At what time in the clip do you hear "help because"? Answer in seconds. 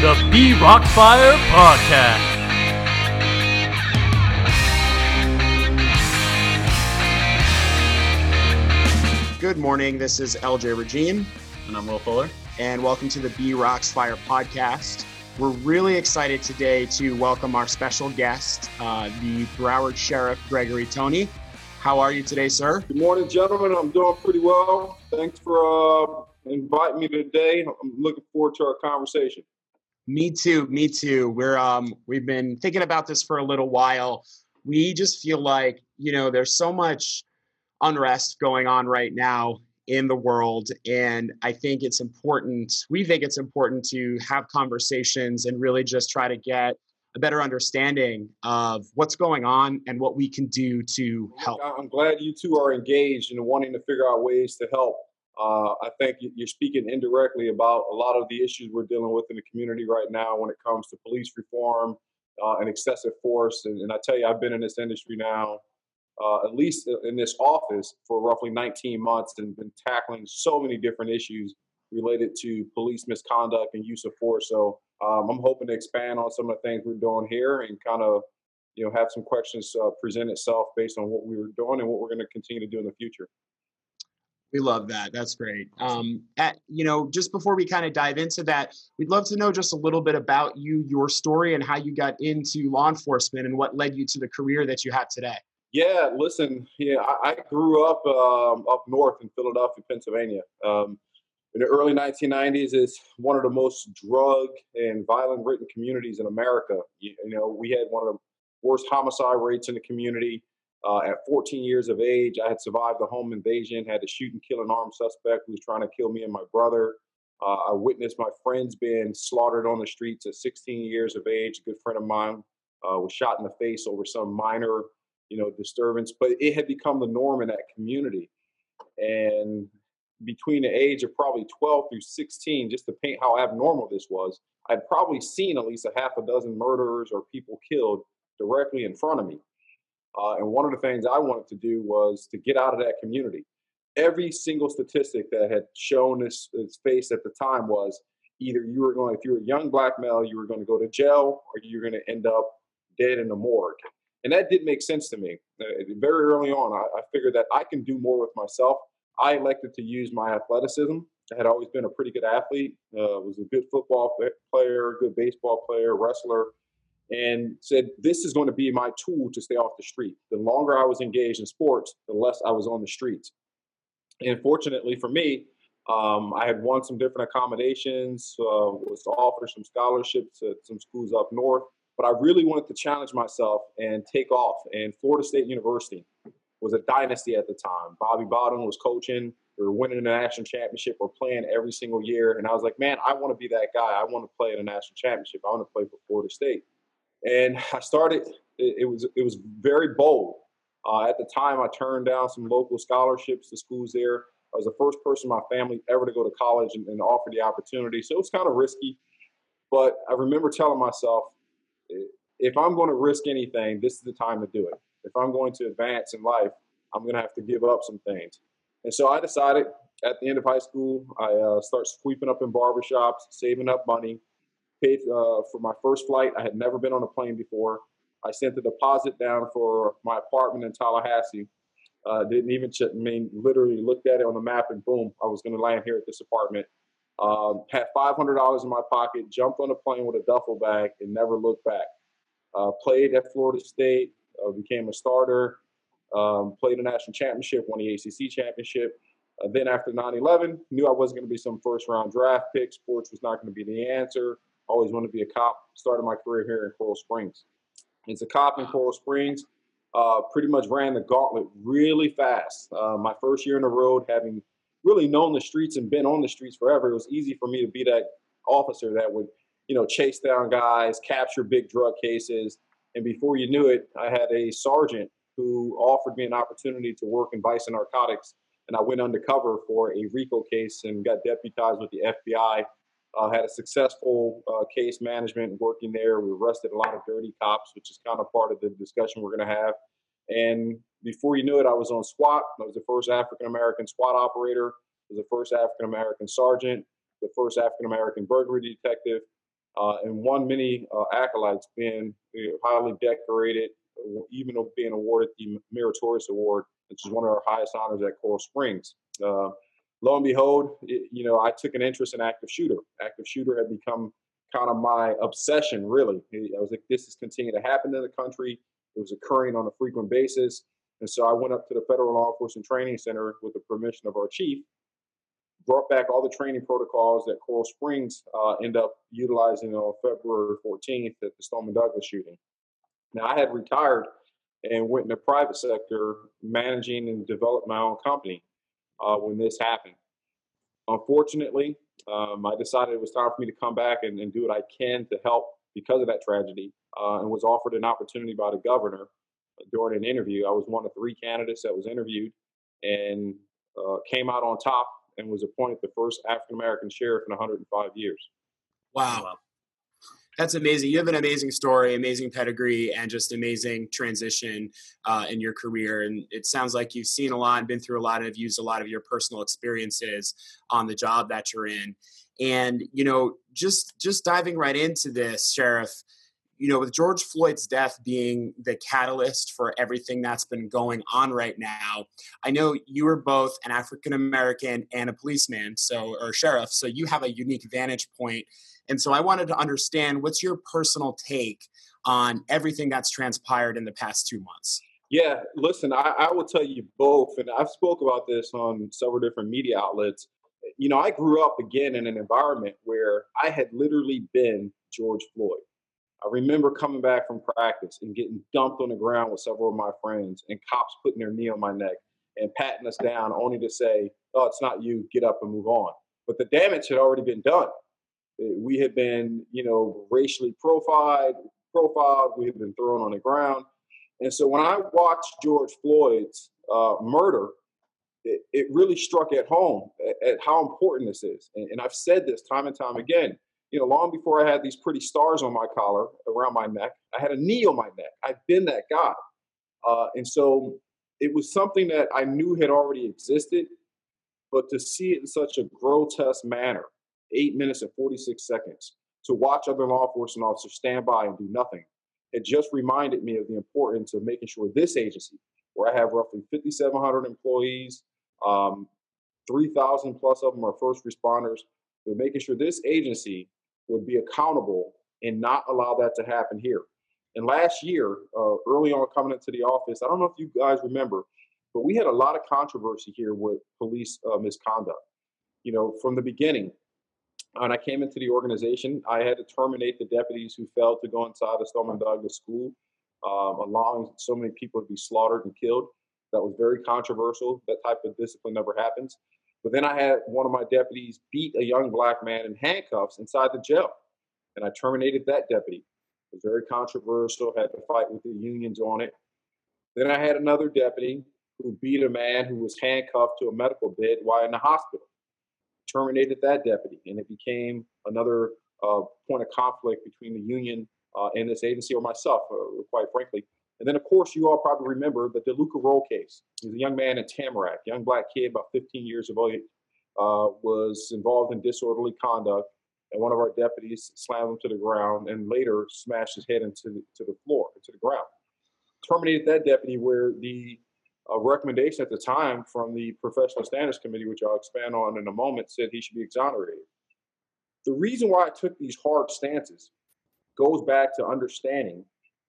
345.24-346.00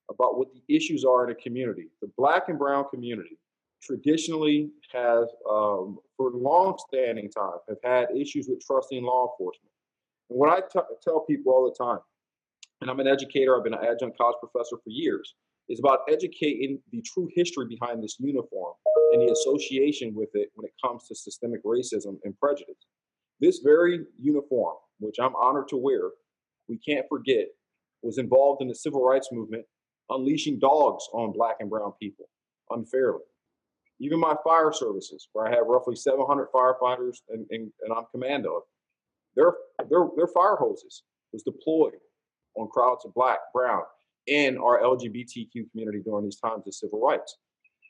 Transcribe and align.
about 0.09 0.37
what 0.37 0.49
the 0.53 0.75
issues 0.75 1.05
are 1.05 1.25
in 1.25 1.31
a 1.31 1.35
community. 1.35 1.89
The 2.01 2.11
black 2.17 2.49
and 2.49 2.59
brown 2.59 2.85
community 2.91 3.37
traditionally 3.81 4.69
has, 4.91 5.27
um, 5.49 5.99
for 6.17 6.31
long-standing 6.31 7.29
time, 7.31 7.59
have 7.69 7.77
had 7.83 8.07
issues 8.15 8.47
with 8.49 8.59
trusting 8.65 9.03
law 9.03 9.29
enforcement. 9.31 9.71
And 10.29 10.37
what 10.39 10.49
I 10.49 10.61
tell 11.03 11.21
people 11.21 11.53
all 11.53 11.65
the 11.65 11.83
time, 11.83 11.99
and 12.81 12.89
I'm 12.89 12.99
an 12.99 13.07
educator, 13.07 13.57
I've 13.57 13.63
been 13.63 13.73
an 13.73 13.85
adjunct 13.85 14.17
college 14.17 14.37
professor 14.39 14.77
for 14.77 14.89
years, 14.89 15.35
is 15.69 15.79
about 15.79 15.99
educating 16.09 16.79
the 16.91 17.01
true 17.01 17.29
history 17.33 17.65
behind 17.67 18.03
this 18.03 18.17
uniform 18.19 18.73
and 19.13 19.21
the 19.21 19.31
association 19.31 20.13
with 20.13 20.29
it 20.33 20.49
when 20.55 20.65
it 20.65 20.73
comes 20.83 21.07
to 21.07 21.15
systemic 21.15 21.63
racism 21.63 22.17
and 22.23 22.37
prejudice. 22.39 22.75
This 23.39 23.59
very 23.59 24.01
uniform, 24.19 24.75
which 24.99 25.15
I'm 25.19 25.35
honored 25.35 25.67
to 25.69 25.77
wear, 25.77 26.11
we 26.67 26.77
can't 26.77 27.05
forget, 27.09 27.47
was 28.03 28.17
involved 28.17 28.61
in 28.61 28.67
the 28.67 28.75
civil 28.75 29.03
rights 29.03 29.29
movement 29.31 29.65
unleashing 30.09 30.59
dogs 30.59 31.07
on 31.13 31.31
black 31.31 31.55
and 31.59 31.69
brown 31.69 31.93
people 32.01 32.25
unfairly. 32.69 33.23
Even 33.99 34.19
my 34.19 34.35
fire 34.43 34.71
services, 34.73 35.29
where 35.33 35.47
I 35.47 35.51
have 35.51 35.67
roughly 35.67 35.95
700 35.95 36.47
firefighters 36.53 37.17
and, 37.29 37.45
and, 37.51 37.71
and 37.81 37.93
I'm 37.95 38.05
commando, 38.11 38.63
their, 39.35 39.53
their, 39.89 40.07
their 40.17 40.27
fire 40.27 40.57
hoses 40.57 41.03
was 41.31 41.43
deployed 41.43 41.99
on 42.57 42.67
crowds 42.69 43.05
of 43.05 43.13
black, 43.13 43.39
brown, 43.53 43.83
and 44.27 44.57
our 44.57 44.81
LGBTQ 44.81 45.71
community 45.71 46.01
during 46.03 46.25
these 46.25 46.39
times 46.39 46.63
of 46.67 46.73
civil 46.73 47.01
rights. 47.01 47.37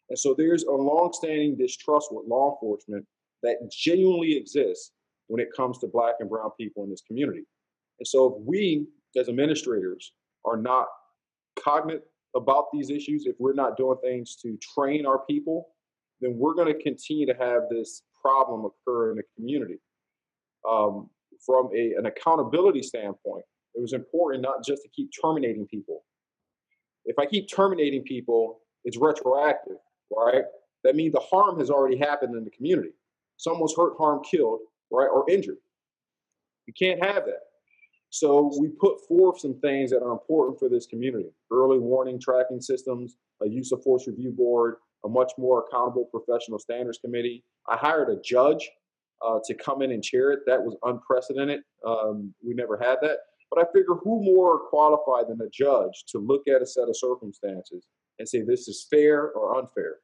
And 0.10 0.18
so 0.18 0.34
there's 0.38 0.64
a 0.64 0.72
longstanding 0.72 1.58
distrust 1.58 2.10
with 2.12 2.28
law 2.28 2.54
enforcement 2.54 3.06
that 3.44 3.56
genuinely 3.72 4.36
exists 4.36 4.92
when 5.28 5.42
it 5.42 5.48
comes 5.56 5.78
to 5.80 5.88
black 5.88 6.16
and 6.20 6.30
brown 6.30 6.52
people 6.60 6.84
in 6.84 6.90
this 6.90 7.02
community. 7.08 7.44
And 8.00 8.08
so 8.08 8.36
if 8.36 8.46
we 8.46 8.88
as 9.18 9.30
administrators 9.30 10.14
are 10.46 10.58
not 10.58 10.88
cognizant 11.62 12.04
about 12.36 12.66
these 12.72 12.90
issues, 12.90 13.26
if 13.26 13.36
we're 13.40 13.54
not 13.54 13.78
doing 13.78 13.98
things 14.04 14.36
to 14.38 14.58
train 14.76 15.06
our 15.06 15.20
people, 15.30 15.68
then 16.22 16.34
we're 16.36 16.54
going 16.54 16.68
to 16.68 16.84
continue 16.84 17.26
to 17.26 17.34
have 17.34 17.64
this 17.70 18.04
problem 18.22 18.66
occur 18.66 19.12
in 19.12 19.18
the 19.18 19.24
community. 19.36 19.80
Um, 20.70 21.10
from 21.46 21.70
a, 21.76 21.94
an 21.98 22.06
accountability 22.06 22.84
standpoint, 22.84 23.44
it 23.74 23.82
was 23.82 23.94
important 23.94 24.44
not 24.44 24.64
just 24.64 24.84
to 24.84 24.90
keep 24.90 25.10
terminating 25.22 25.66
people. 25.68 26.04
If 27.06 27.18
I 27.20 27.26
keep 27.26 27.48
terminating 27.50 28.04
people, 28.04 28.60
it's 28.84 28.98
retroactive, 28.98 29.78
right? 30.16 30.44
That 30.84 30.96
means 30.96 31.14
the 31.14 31.20
harm 31.20 31.60
has 31.60 31.70
already 31.70 31.98
happened 31.98 32.36
in 32.36 32.44
the 32.44 32.52
community. 32.52 32.92
Someone's 33.38 33.74
hurt, 33.76 33.94
harmed, 33.98 34.26
killed, 34.30 34.60
right, 34.92 35.08
or 35.08 35.30
injured. 35.30 35.58
You 36.68 36.74
can't 36.78 37.04
have 37.04 37.26
that. 37.26 37.42
So 38.10 38.52
we 38.60 38.68
put 38.68 39.06
forth 39.08 39.40
some 39.40 39.60
things 39.62 39.90
that 39.92 40.04
are 40.04 40.12
important 40.12 40.60
for 40.60 40.70
this 40.70 40.86
community: 40.86 41.30
early 41.52 41.80
warning 41.80 42.20
tracking 42.20 42.62
systems, 42.62 43.16
a 43.42 43.48
use 43.48 43.72
of 43.72 43.82
force 43.84 44.08
review 44.08 44.32
board, 44.32 44.76
a 45.06 45.10
much 45.10 45.32
more 45.38 45.66
accountable 45.66 46.06
professional 46.06 46.60
standards 46.60 47.00
committee. 47.04 47.44
I 47.70 47.78
hired 47.78 48.10
a 48.10 48.22
judge 48.22 48.70
uh, 49.26 49.40
to 49.46 49.54
come 49.54 49.82
in 49.82 49.92
and 49.92 50.04
chair 50.04 50.32
it. 50.32 50.40
That 50.46 50.62
was 50.62 50.76
unprecedented. 50.84 51.62
Um, 51.88 52.34
we 52.46 52.54
never 52.54 52.78
had 52.78 52.98
that. 53.02 53.18
But 53.54 53.64
I 53.64 53.72
figure 53.74 53.96
who 54.02 54.24
more 54.24 54.60
qualified 54.70 55.28
than 55.28 55.46
a 55.46 55.50
judge 55.50 56.06
to 56.10 56.20
look 56.20 56.48
at 56.48 56.62
a 56.62 56.66
set 56.66 56.88
of 56.88 56.96
circumstances 56.98 57.86
and 58.18 58.28
say 58.28 58.42
this 58.42 58.68
is 58.68 58.88
fair 58.90 59.32
or 59.32 59.58
unfair. 59.58 59.98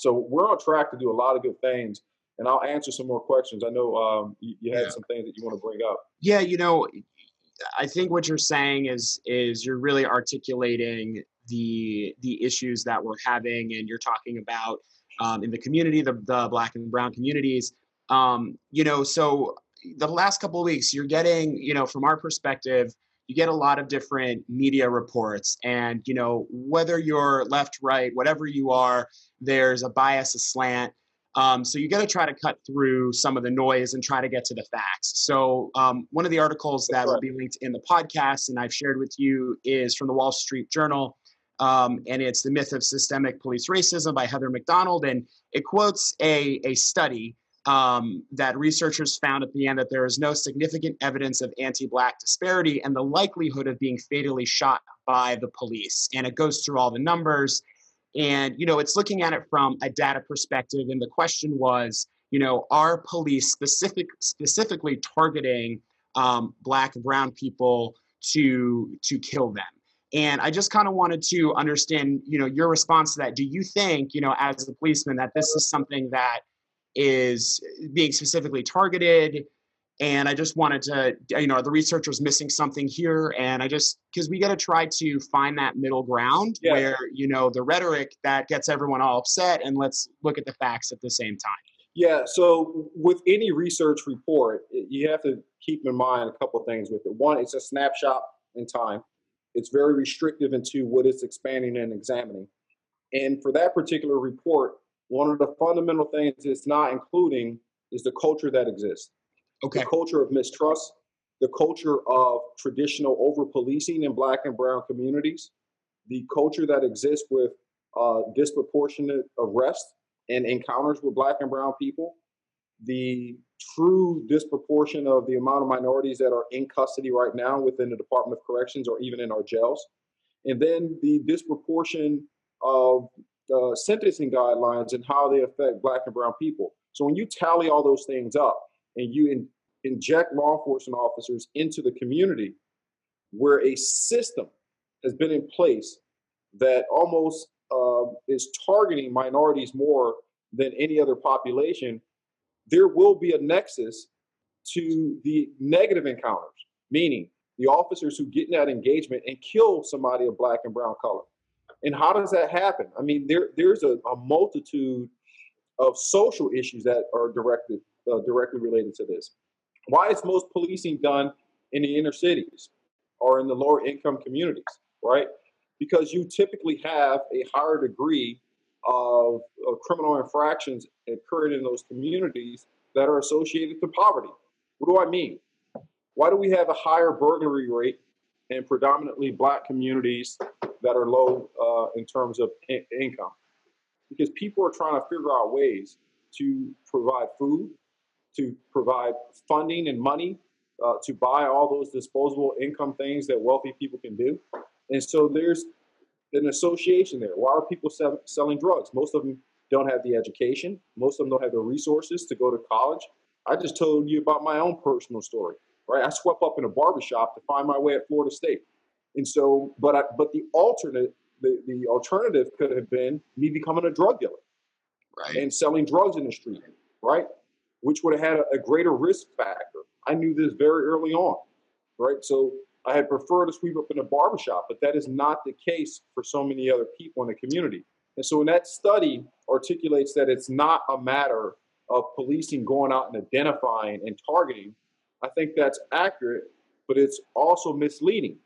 So 0.00 0.26
we're 0.28 0.50
on 0.50 0.58
track 0.58 0.90
to 0.90 0.98
do 0.98 1.10
a 1.10 1.12
lot 1.12 1.36
of 1.36 1.42
good 1.42 1.60
things. 1.60 2.02
And 2.38 2.48
I'll 2.48 2.62
answer 2.62 2.90
some 2.90 3.06
more 3.06 3.20
questions. 3.20 3.62
I 3.64 3.70
know 3.70 3.94
um, 3.94 4.36
you, 4.40 4.56
you, 4.60 4.74
had 4.74 4.84
yeah. 4.84 4.90
some 4.90 5.02
things 5.04 5.26
that 5.26 5.34
you 5.36 5.44
want 5.44 5.56
to 5.56 5.60
bring 5.60 5.78
up. 5.88 6.00
Yeah, 6.20 6.40
you 6.40 6.56
know, 6.56 6.88
I 7.78 7.86
think 7.86 8.10
what 8.10 8.26
you're 8.26 8.38
saying 8.38 8.86
is 8.86 9.20
is 9.26 9.64
you're 9.64 9.78
really 9.78 10.06
articulating 10.06 11.22
the 11.46 12.14
the 12.22 12.42
issues 12.42 12.82
that 12.84 13.04
we're 13.04 13.16
having, 13.24 13.74
and 13.74 13.86
you're 13.86 13.98
talking 13.98 14.38
about 14.38 14.78
um, 15.20 15.44
in 15.44 15.50
the 15.50 15.58
community, 15.58 16.02
the 16.02 16.14
the 16.26 16.48
black 16.48 16.72
and 16.74 16.90
brown 16.90 17.12
communities. 17.12 17.74
Um, 18.08 18.58
you 18.70 18.82
know, 18.82 19.04
so 19.04 19.54
the 19.96 20.06
last 20.06 20.40
couple 20.40 20.60
of 20.60 20.64
weeks, 20.64 20.92
you're 20.94 21.04
getting, 21.04 21.56
you 21.56 21.74
know, 21.74 21.86
from 21.86 22.04
our 22.04 22.16
perspective, 22.16 22.92
you 23.26 23.36
get 23.36 23.48
a 23.48 23.54
lot 23.54 23.78
of 23.78 23.88
different 23.88 24.44
media 24.48 24.88
reports. 24.88 25.56
And 25.64 26.02
you 26.06 26.14
know 26.14 26.46
whether 26.50 26.98
you're 26.98 27.44
left 27.46 27.78
right 27.82 28.10
whatever 28.14 28.46
you 28.46 28.70
are 28.70 29.08
there's 29.40 29.82
a 29.82 29.90
bias 29.90 30.34
a 30.34 30.38
slant. 30.38 30.92
Um, 31.34 31.64
so 31.64 31.78
you 31.78 31.88
got 31.88 32.02
to 32.02 32.06
try 32.06 32.26
to 32.26 32.34
cut 32.34 32.58
through 32.66 33.14
some 33.14 33.38
of 33.38 33.42
the 33.42 33.50
noise 33.50 33.94
and 33.94 34.02
try 34.02 34.20
to 34.20 34.28
get 34.28 34.44
to 34.44 34.54
the 34.54 34.66
facts. 34.70 35.12
So 35.14 35.70
um, 35.74 36.06
one 36.10 36.26
of 36.26 36.30
the 36.30 36.38
articles 36.38 36.86
that 36.92 37.06
will 37.06 37.20
be 37.20 37.30
linked 37.30 37.56
in 37.62 37.72
the 37.72 37.80
podcast 37.90 38.50
and 38.50 38.58
i've 38.58 38.74
shared 38.74 38.98
with 38.98 39.14
you 39.16 39.56
is 39.64 39.96
from 39.96 40.08
the 40.08 40.12
wall 40.12 40.32
street 40.32 40.70
journal. 40.70 41.16
Um, 41.58 42.00
and 42.08 42.20
it's 42.20 42.42
the 42.42 42.50
myth 42.50 42.72
of 42.72 42.82
systemic 42.82 43.40
police 43.40 43.68
racism 43.68 44.14
by 44.14 44.26
heather 44.26 44.50
Mac 44.50 44.64
Donald, 44.64 45.04
and 45.04 45.28
it 45.52 45.64
quotes 45.64 46.14
a, 46.20 46.60
a 46.64 46.74
study 46.74 47.36
um, 47.66 48.24
that 48.32 48.58
researchers 48.58 49.18
found 49.18 49.44
at 49.44 49.52
the 49.52 49.66
end 49.66 49.78
that 49.78 49.88
there 49.90 50.04
is 50.04 50.18
no 50.18 50.34
significant 50.34 50.96
evidence 51.00 51.40
of 51.40 51.52
anti-black 51.58 52.18
disparity 52.18 52.82
and 52.82 52.94
the 52.94 53.02
likelihood 53.02 53.66
of 53.66 53.78
being 53.78 53.98
fatally 54.10 54.44
shot 54.44 54.80
by 55.06 55.36
the 55.40 55.48
police. 55.56 56.08
And 56.14 56.26
it 56.26 56.34
goes 56.34 56.64
through 56.64 56.78
all 56.78 56.90
the 56.90 56.98
numbers, 56.98 57.62
and 58.16 58.54
you 58.58 58.66
know 58.66 58.78
it's 58.78 58.96
looking 58.96 59.22
at 59.22 59.32
it 59.32 59.44
from 59.48 59.76
a 59.82 59.90
data 59.90 60.20
perspective. 60.20 60.86
And 60.88 61.00
the 61.00 61.08
question 61.08 61.56
was, 61.58 62.08
you 62.30 62.38
know, 62.38 62.66
are 62.70 63.04
police 63.06 63.52
specific 63.52 64.06
specifically 64.20 65.00
targeting 65.16 65.80
um, 66.14 66.54
black 66.62 66.96
and 66.96 67.04
brown 67.04 67.30
people 67.32 67.94
to 68.32 68.96
to 69.02 69.18
kill 69.18 69.52
them? 69.52 69.64
And 70.14 70.42
I 70.42 70.50
just 70.50 70.70
kind 70.70 70.86
of 70.86 70.94
wanted 70.94 71.22
to 71.30 71.54
understand, 71.54 72.20
you 72.26 72.38
know, 72.38 72.46
your 72.46 72.68
response 72.68 73.14
to 73.14 73.22
that. 73.22 73.34
Do 73.34 73.44
you 73.44 73.62
think, 73.62 74.12
you 74.12 74.20
know, 74.20 74.34
as 74.38 74.68
a 74.68 74.74
policeman, 74.74 75.16
that 75.16 75.30
this 75.34 75.46
is 75.56 75.70
something 75.70 76.10
that 76.10 76.40
is 76.94 77.60
being 77.92 78.12
specifically 78.12 78.62
targeted. 78.62 79.44
And 80.00 80.28
i 80.28 80.34
just 80.34 80.56
wanted 80.56 80.82
to 80.82 81.14
you 81.30 81.46
know 81.46 81.60
the 81.60 81.70
researchers 81.70 82.20
missing 82.20 82.48
something 82.48 82.88
here. 82.88 83.34
And 83.38 83.62
i 83.62 83.68
just 83.68 83.98
because 84.12 84.28
we 84.28 84.40
got 84.40 84.48
to 84.48 84.56
try 84.56 84.88
to 84.98 85.20
find 85.30 85.56
that 85.58 85.76
middle 85.76 86.02
ground 86.02 86.58
yeah. 86.62 86.72
where 86.72 86.96
you 87.12 87.28
know 87.28 87.50
the 87.52 87.62
rhetoric 87.62 88.14
that 88.24 88.48
gets 88.48 88.68
everyone 88.68 89.00
all 89.00 89.18
upset 89.18 89.60
and 89.64 89.76
let's 89.76 90.08
look 90.22 90.38
at 90.38 90.46
the 90.46 90.54
facts 90.54 90.92
at 90.92 91.00
the 91.02 91.10
same 91.10 91.36
time. 91.36 91.52
Yeah 91.94 92.22
so 92.24 92.90
with 92.94 93.20
any 93.26 93.52
research 93.52 94.00
report 94.06 94.62
you 94.70 95.08
have 95.10 95.22
to 95.22 95.42
keep 95.64 95.82
in 95.84 95.94
mind 95.94 96.30
a 96.30 96.38
couple 96.38 96.62
things 96.64 96.88
with 96.90 97.02
it. 97.04 97.12
One 97.16 97.38
it's 97.38 97.54
a 97.54 97.60
snapshot 97.60 98.22
in 98.54 98.66
time. 98.66 99.02
It's 99.54 99.68
very 99.68 99.92
restrictive 99.94 100.54
into 100.54 100.86
what 100.86 101.04
it's 101.04 101.22
expanding 101.22 101.76
and 101.76 101.92
examining. 101.92 102.48
And 103.12 103.42
for 103.42 103.52
that 103.52 103.74
particular 103.74 104.18
report 104.18 104.72
one 105.12 105.28
of 105.28 105.38
the 105.38 105.54
fundamental 105.58 106.06
things 106.06 106.32
it's 106.38 106.66
not 106.66 106.90
including 106.90 107.58
is 107.92 108.02
the 108.02 108.12
culture 108.12 108.50
that 108.50 108.66
exists. 108.66 109.10
Okay. 109.62 109.80
The 109.80 109.86
culture 109.86 110.22
of 110.22 110.32
mistrust, 110.32 110.90
the 111.42 111.48
culture 111.48 111.98
of 112.08 112.40
traditional 112.58 113.18
over 113.20 113.44
policing 113.44 114.04
in 114.04 114.14
black 114.14 114.40
and 114.46 114.56
brown 114.56 114.82
communities, 114.86 115.50
the 116.08 116.24
culture 116.32 116.66
that 116.66 116.82
exists 116.82 117.26
with 117.30 117.50
uh, 117.94 118.20
disproportionate 118.34 119.26
arrest 119.38 119.84
and 120.30 120.46
encounters 120.46 121.00
with 121.02 121.14
black 121.14 121.36
and 121.40 121.50
brown 121.50 121.74
people, 121.78 122.14
the 122.82 123.36
true 123.74 124.24
disproportion 124.30 125.06
of 125.06 125.26
the 125.26 125.36
amount 125.36 125.60
of 125.60 125.68
minorities 125.68 126.16
that 126.18 126.32
are 126.32 126.46
in 126.52 126.66
custody 126.66 127.12
right 127.12 127.34
now 127.34 127.60
within 127.60 127.90
the 127.90 127.98
Department 127.98 128.40
of 128.40 128.46
Corrections 128.46 128.88
or 128.88 128.98
even 129.00 129.20
in 129.20 129.30
our 129.30 129.42
jails, 129.42 129.84
and 130.46 130.58
then 130.58 130.98
the 131.02 131.20
disproportion 131.26 132.26
of 132.62 133.08
sentencing 133.74 134.30
guidelines 134.30 134.92
and 134.92 135.04
how 135.06 135.30
they 135.30 135.42
affect 135.42 135.82
black 135.82 136.02
and 136.06 136.14
brown 136.14 136.32
people. 136.40 136.74
So 136.92 137.04
when 137.04 137.16
you 137.16 137.26
tally 137.26 137.68
all 137.68 137.82
those 137.82 138.04
things 138.06 138.36
up 138.36 138.58
and 138.96 139.12
you 139.14 139.30
in, 139.30 139.46
inject 139.84 140.34
law 140.34 140.58
enforcement 140.58 140.96
officers 140.96 141.48
into 141.54 141.82
the 141.82 141.92
community 141.92 142.54
where 143.32 143.64
a 143.66 143.74
system 143.76 144.46
has 145.02 145.14
been 145.14 145.30
in 145.30 145.48
place 145.54 145.98
that 146.58 146.84
almost 146.90 147.48
uh, 147.72 148.04
is 148.28 148.50
targeting 148.66 149.12
minorities 149.12 149.74
more 149.74 150.14
than 150.52 150.72
any 150.78 151.00
other 151.00 151.16
population, 151.16 152.00
there 152.66 152.88
will 152.88 153.14
be 153.14 153.32
a 153.32 153.38
nexus 153.38 154.08
to 154.74 155.18
the 155.24 155.48
negative 155.58 156.06
encounters, 156.06 156.66
meaning 156.90 157.28
the 157.58 157.66
officers 157.66 158.16
who 158.16 158.26
get 158.26 158.48
in 158.48 158.58
that 158.58 158.68
engagement 158.68 159.22
and 159.26 159.36
kill 159.40 159.82
somebody 159.82 160.26
of 160.26 160.36
black 160.36 160.60
and 160.64 160.74
brown 160.74 160.94
color. 161.00 161.22
And 161.82 161.94
how 161.94 162.12
does 162.12 162.30
that 162.30 162.50
happen? 162.50 162.86
I 162.98 163.02
mean, 163.02 163.26
there 163.26 163.48
there's 163.56 163.82
a, 163.82 163.96
a 164.08 164.16
multitude 164.16 165.08
of 165.78 165.96
social 165.96 166.50
issues 166.54 166.84
that 166.84 167.04
are 167.14 167.32
directed 167.32 167.80
uh, 168.10 168.20
directly 168.26 168.60
related 168.60 168.94
to 168.94 169.06
this. 169.06 169.32
Why 169.88 170.08
is 170.08 170.22
most 170.24 170.46
policing 170.52 171.00
done 171.02 171.32
in 171.72 171.82
the 171.82 171.98
inner 171.98 172.12
cities 172.12 172.70
or 173.20 173.40
in 173.40 173.46
the 173.46 173.54
lower 173.54 173.84
income 173.84 174.18
communities, 174.22 174.64
right? 175.02 175.26
Because 175.78 176.12
you 176.12 176.28
typically 176.28 176.80
have 176.84 177.20
a 177.34 177.44
higher 177.54 177.80
degree 177.80 178.40
of, 178.86 179.40
of 179.68 179.80
criminal 179.80 180.20
infractions 180.20 180.86
occurring 181.08 181.54
in 181.54 181.62
those 181.62 181.84
communities 181.88 182.66
that 182.94 183.08
are 183.08 183.18
associated 183.18 183.76
to 183.80 183.88
poverty. 183.88 184.28
What 184.78 184.94
do 184.94 185.06
I 185.06 185.10
mean? 185.10 185.38
Why 186.14 186.30
do 186.30 186.36
we 186.36 186.50
have 186.50 186.68
a 186.68 186.74
higher 186.74 187.12
burglary 187.12 187.70
rate 187.70 188.00
in 188.50 188.64
predominantly 188.64 189.30
black 189.30 189.64
communities 189.64 190.36
that 190.82 190.96
are 190.96 191.06
low 191.08 191.50
uh, 191.60 191.98
in 191.98 192.06
terms 192.06 192.40
of 192.40 192.50
in- 192.68 192.84
income 193.00 193.30
because 194.10 194.30
people 194.34 194.64
are 194.64 194.70
trying 194.70 194.94
to 194.94 195.02
figure 195.08 195.30
out 195.30 195.52
ways 195.52 195.98
to 196.38 196.74
provide 196.86 197.28
food, 197.38 197.70
to 198.36 198.54
provide 198.70 199.14
funding 199.48 199.88
and 199.88 200.00
money 200.00 200.38
uh, 200.84 200.94
to 201.04 201.14
buy 201.14 201.46
all 201.46 201.68
those 201.68 201.90
disposable 201.90 202.54
income 202.60 202.94
things 202.96 203.26
that 203.26 203.40
wealthy 203.40 203.74
people 203.78 203.98
can 203.98 204.16
do. 204.16 204.38
And 204.90 205.02
so 205.02 205.28
there's 205.28 205.64
an 206.32 206.48
association 206.48 207.20
there. 207.20 207.32
Why 207.34 207.52
are 207.52 207.66
people 207.66 207.90
sell- 207.90 208.20
selling 208.26 208.58
drugs? 208.58 208.90
Most 208.94 209.14
of 209.14 209.22
them 209.22 209.38
don't 209.70 209.88
have 209.88 210.00
the 210.04 210.16
education, 210.16 210.78
most 210.96 211.18
of 211.18 211.24
them 211.24 211.30
don't 211.30 211.42
have 211.42 211.52
the 211.52 211.58
resources 211.58 212.26
to 212.26 212.34
go 212.34 212.50
to 212.50 212.58
college. 212.70 213.00
I 213.46 213.56
just 213.56 213.76
told 213.76 214.08
you 214.08 214.20
about 214.20 214.42
my 214.42 214.58
own 214.58 214.78
personal 214.82 215.22
story, 215.22 215.56
right? 215.88 216.04
I 216.04 216.10
swept 216.10 216.42
up 216.42 216.54
in 216.58 216.64
a 216.64 216.68
barbershop 216.68 217.34
to 217.34 217.40
find 217.46 217.66
my 217.66 217.78
way 217.78 217.94
at 217.94 218.06
Florida 218.06 218.34
State. 218.34 218.62
And 219.16 219.26
so, 219.26 219.74
but 219.78 219.94
I, 219.94 220.02
but 220.16 220.32
the 220.32 220.42
alternate, 220.52 221.14
the, 221.40 221.60
the 221.66 221.86
alternative 221.86 222.48
could 222.58 222.74
have 222.76 222.88
been 222.90 223.20
me 223.36 223.50
becoming 223.50 223.84
a 223.84 223.90
drug 223.90 224.20
dealer, 224.20 224.32
right, 225.18 225.36
and 225.36 225.52
selling 225.52 225.84
drugs 225.84 226.16
in 226.16 226.24
the 226.24 226.32
street, 226.32 226.62
right, 227.02 227.26
which 227.80 228.00
would 228.02 228.18
have 228.18 228.26
had 228.26 228.40
a, 228.40 228.44
a 228.54 228.58
greater 228.58 228.92
risk 228.92 229.26
factor. 229.36 229.80
I 230.06 230.14
knew 230.14 230.34
this 230.34 230.52
very 230.58 230.84
early 230.84 231.12
on, 231.12 231.36
right. 231.98 232.16
So 232.22 232.52
I 232.86 232.94
had 232.94 233.08
preferred 233.08 233.46
to 233.46 233.52
sweep 233.52 233.76
up 233.76 233.86
in 233.90 233.98
a 233.98 234.04
barbershop, 234.04 234.66
but 234.68 234.80
that 234.80 234.96
is 234.96 235.08
not 235.08 235.38
the 235.44 235.54
case 235.68 236.00
for 236.14 236.24
so 236.24 236.44
many 236.44 236.70
other 236.70 236.86
people 236.98 237.22
in 237.22 237.28
the 237.28 237.34
community. 237.34 237.84
And 238.16 238.24
so, 238.24 238.38
when 238.38 238.46
that 238.46 238.66
study 238.66 239.24
articulates 239.48 240.12
that 240.14 240.28
it's 240.28 240.50
not 240.50 240.82
a 240.90 241.00
matter 241.00 241.54
of 241.88 242.04
policing 242.14 242.64
going 242.64 242.92
out 242.92 243.12
and 243.12 243.22
identifying 243.22 244.00
and 244.06 244.18
targeting, 244.26 244.74
I 245.22 245.28
think 245.36 245.52
that's 245.56 245.78
accurate 245.92 246.44
but 246.92 246.98
it's 246.98 247.20
also 247.34 247.72
misleading 247.72 248.36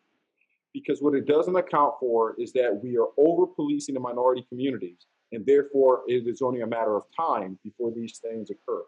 because 0.77 1.01
what 1.01 1.15
it 1.15 1.27
doesn't 1.27 1.57
account 1.57 1.95
for 1.99 2.35
is 2.39 2.53
that 2.53 2.81
we 2.83 2.99
are 2.99 3.09
over 3.19 3.47
policing 3.47 3.95
the 3.95 4.01
minority 4.01 4.45
communities, 4.49 5.07
and 5.33 5.45
therefore 5.47 6.03
it 6.07 6.27
is 6.27 6.43
only 6.43 6.61
a 6.61 6.67
matter 6.67 6.97
of 6.97 7.05
time 7.19 7.59
before 7.65 7.91
these 7.95 8.19
things 8.19 8.51
occur. 8.51 8.83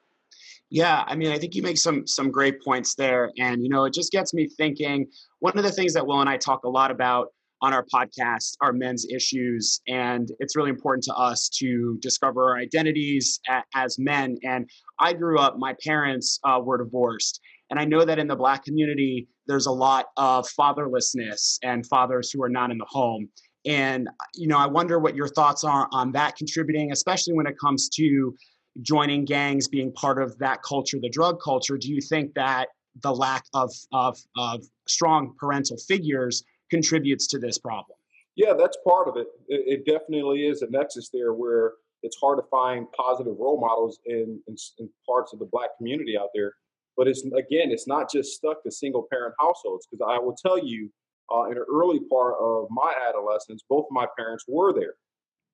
Yeah, 0.71 1.03
I 1.07 1.17
mean, 1.17 1.33
I 1.33 1.39
think 1.39 1.55
you 1.55 1.63
make 1.63 1.79
some 1.79 2.07
some 2.07 2.31
great 2.31 2.63
points 2.63 2.95
there, 2.95 3.31
and 3.39 3.63
you 3.63 3.71
know, 3.71 3.87
it 3.87 3.95
just 3.95 4.13
gets 4.13 4.35
me 4.35 4.49
thinking. 4.59 5.07
One 5.41 5.57
of 5.57 5.65
the 5.65 5.73
things 5.73 5.95
that 5.95 6.07
Will 6.07 6.21
and 6.21 6.29
I 6.29 6.37
talk 6.37 6.65
a 6.65 6.69
lot 6.69 6.91
about 6.91 7.29
on 7.63 7.73
our 7.73 7.85
podcast 7.93 8.53
are 8.61 8.73
men's 8.73 9.07
issues, 9.11 9.81
and 9.89 10.29
it's 10.41 10.57
really 10.57 10.71
important 10.71 11.05
to 11.05 11.15
us 11.15 11.49
to 11.61 11.99
discover 12.03 12.51
our 12.51 12.59
identities 12.59 13.41
as 13.75 13.99
men. 13.99 14.37
And 14.45 14.69
I 15.01 15.15
grew 15.15 15.39
up; 15.39 15.57
my 15.57 15.75
parents 15.83 16.39
uh, 16.45 16.61
were 16.63 16.77
divorced, 16.77 17.41
and 17.71 17.81
I 17.81 17.87
know 17.87 18.05
that 18.05 18.19
in 18.19 18.29
the 18.29 18.37
Black 18.37 18.63
community, 18.63 19.27
there's 19.49 19.67
a 19.67 19.73
lot 19.73 20.07
of 20.17 20.47
fatherlessness 20.59 21.59
and 21.63 21.87
fathers 21.87 22.31
who 22.31 22.43
are 22.43 22.49
not 22.49 22.71
in 22.71 22.79
the 22.79 22.87
home. 22.89 23.29
And 23.67 24.09
you 24.35 24.47
know, 24.47 24.59
I 24.59 24.67
wonder 24.67 24.99
what 24.99 25.17
your 25.17 25.29
thoughts 25.29 25.65
are 25.65 25.89
on 25.93 26.13
that 26.13 26.37
contributing, 26.37 26.93
especially 26.93 27.35
when 27.35 27.47
it 27.47 27.59
comes 27.59 27.89
to 27.97 28.35
joining 28.83 29.25
gangs, 29.25 29.69
being 29.69 29.93
part 29.93 30.23
of 30.23 30.39
that 30.39 30.63
culture, 30.63 30.99
the 31.01 31.09
drug 31.09 31.41
culture, 31.43 31.77
do 31.77 31.93
you 31.93 32.01
think 32.01 32.35
that 32.35 32.69
the 33.03 33.13
lack 33.13 33.45
of, 33.55 33.73
of, 33.93 34.19
of 34.37 34.65
strong 34.87 35.35
parental 35.39 35.77
figures 35.77 36.45
contributes 36.71 37.27
to 37.29 37.39
this 37.39 37.59
problem? 37.59 37.97
Yeah, 38.37 38.55
that's 38.57 38.77
part 38.87 39.09
of 39.09 39.17
it. 39.17 39.27
it. 39.49 39.81
it. 39.81 39.85
definitely 39.85 40.47
is 40.47 40.63
a 40.63 40.71
nexus 40.71 41.11
there 41.13 41.33
where 41.33 41.73
it's 42.03 42.17
hard 42.21 42.39
to 42.39 42.45
find 42.51 42.87
positive 42.93 43.35
role 43.39 43.61
models 43.61 43.99
in, 44.07 44.41
in, 44.47 44.57
in 44.79 44.89
parts 45.07 45.33
of 45.33 45.41
the 45.41 45.49
black 45.51 45.71
community 45.77 46.17
out 46.17 46.29
there. 46.35 46.53
But 46.99 47.09
it's 47.09 47.23
again, 47.23 47.71
it's 47.71 47.87
not 47.87 48.11
just 48.11 48.33
stuck 48.33 48.63
to 48.65 48.71
single 48.71 49.07
parent 49.11 49.35
households 49.41 49.87
because 49.87 50.05
I 50.07 50.19
will 50.19 50.35
tell 50.35 50.59
you, 50.59 50.91
uh, 51.33 51.45
in 51.45 51.57
an 51.57 51.65
early 51.73 52.01
part 52.11 52.35
of 52.41 52.67
my 52.71 52.93
adolescence, 53.09 53.63
both 53.71 53.85
of 53.85 53.93
my 53.93 54.07
parents 54.19 54.45
were 54.49 54.75
there, 54.75 54.95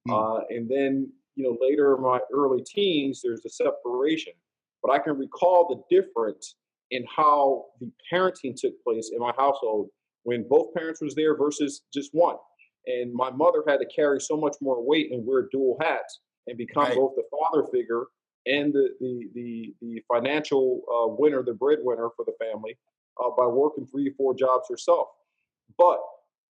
mm. 0.08 0.14
uh, 0.14 0.44
and 0.48 0.68
then 0.68 1.12
you 1.36 1.44
know, 1.44 1.56
later 1.60 1.96
in 1.96 2.02
my 2.02 2.20
early 2.32 2.64
teens, 2.66 3.20
there's 3.22 3.44
a 3.44 3.50
separation. 3.50 4.32
But 4.82 4.92
I 4.92 4.98
can 4.98 5.18
recall 5.18 5.68
the 5.68 5.96
difference 5.96 6.56
in 6.90 7.04
how 7.14 7.64
the 7.80 7.90
parenting 8.12 8.54
took 8.56 8.72
place 8.82 9.10
in 9.12 9.18
my 9.18 9.32
household 9.36 9.88
when 10.22 10.46
both 10.48 10.74
parents 10.74 11.00
was 11.00 11.14
there 11.14 11.36
versus 11.36 11.82
just 11.92 12.10
one. 12.12 12.36
And 12.86 13.12
my 13.12 13.30
mother 13.30 13.62
had 13.66 13.78
to 13.78 13.86
carry 13.86 14.20
so 14.20 14.36
much 14.36 14.56
more 14.60 14.86
weight 14.86 15.10
and 15.10 15.26
wear 15.26 15.48
dual 15.50 15.76
hats 15.80 16.20
and 16.46 16.58
become 16.58 16.84
right. 16.84 16.94
both 16.94 17.14
the 17.16 17.24
father 17.30 17.66
figure 17.72 18.04
and 18.46 18.72
the 18.72 18.90
the 19.00 19.28
the, 19.34 19.74
the 19.80 20.02
financial 20.12 20.82
uh, 20.92 21.14
winner, 21.18 21.42
the 21.42 21.54
breadwinner 21.54 22.10
for 22.16 22.24
the 22.24 22.34
family, 22.38 22.76
uh, 23.22 23.30
by 23.36 23.46
working 23.46 23.86
three 23.86 24.08
or 24.08 24.14
four 24.16 24.34
jobs 24.34 24.68
herself. 24.68 25.08
But 25.78 26.00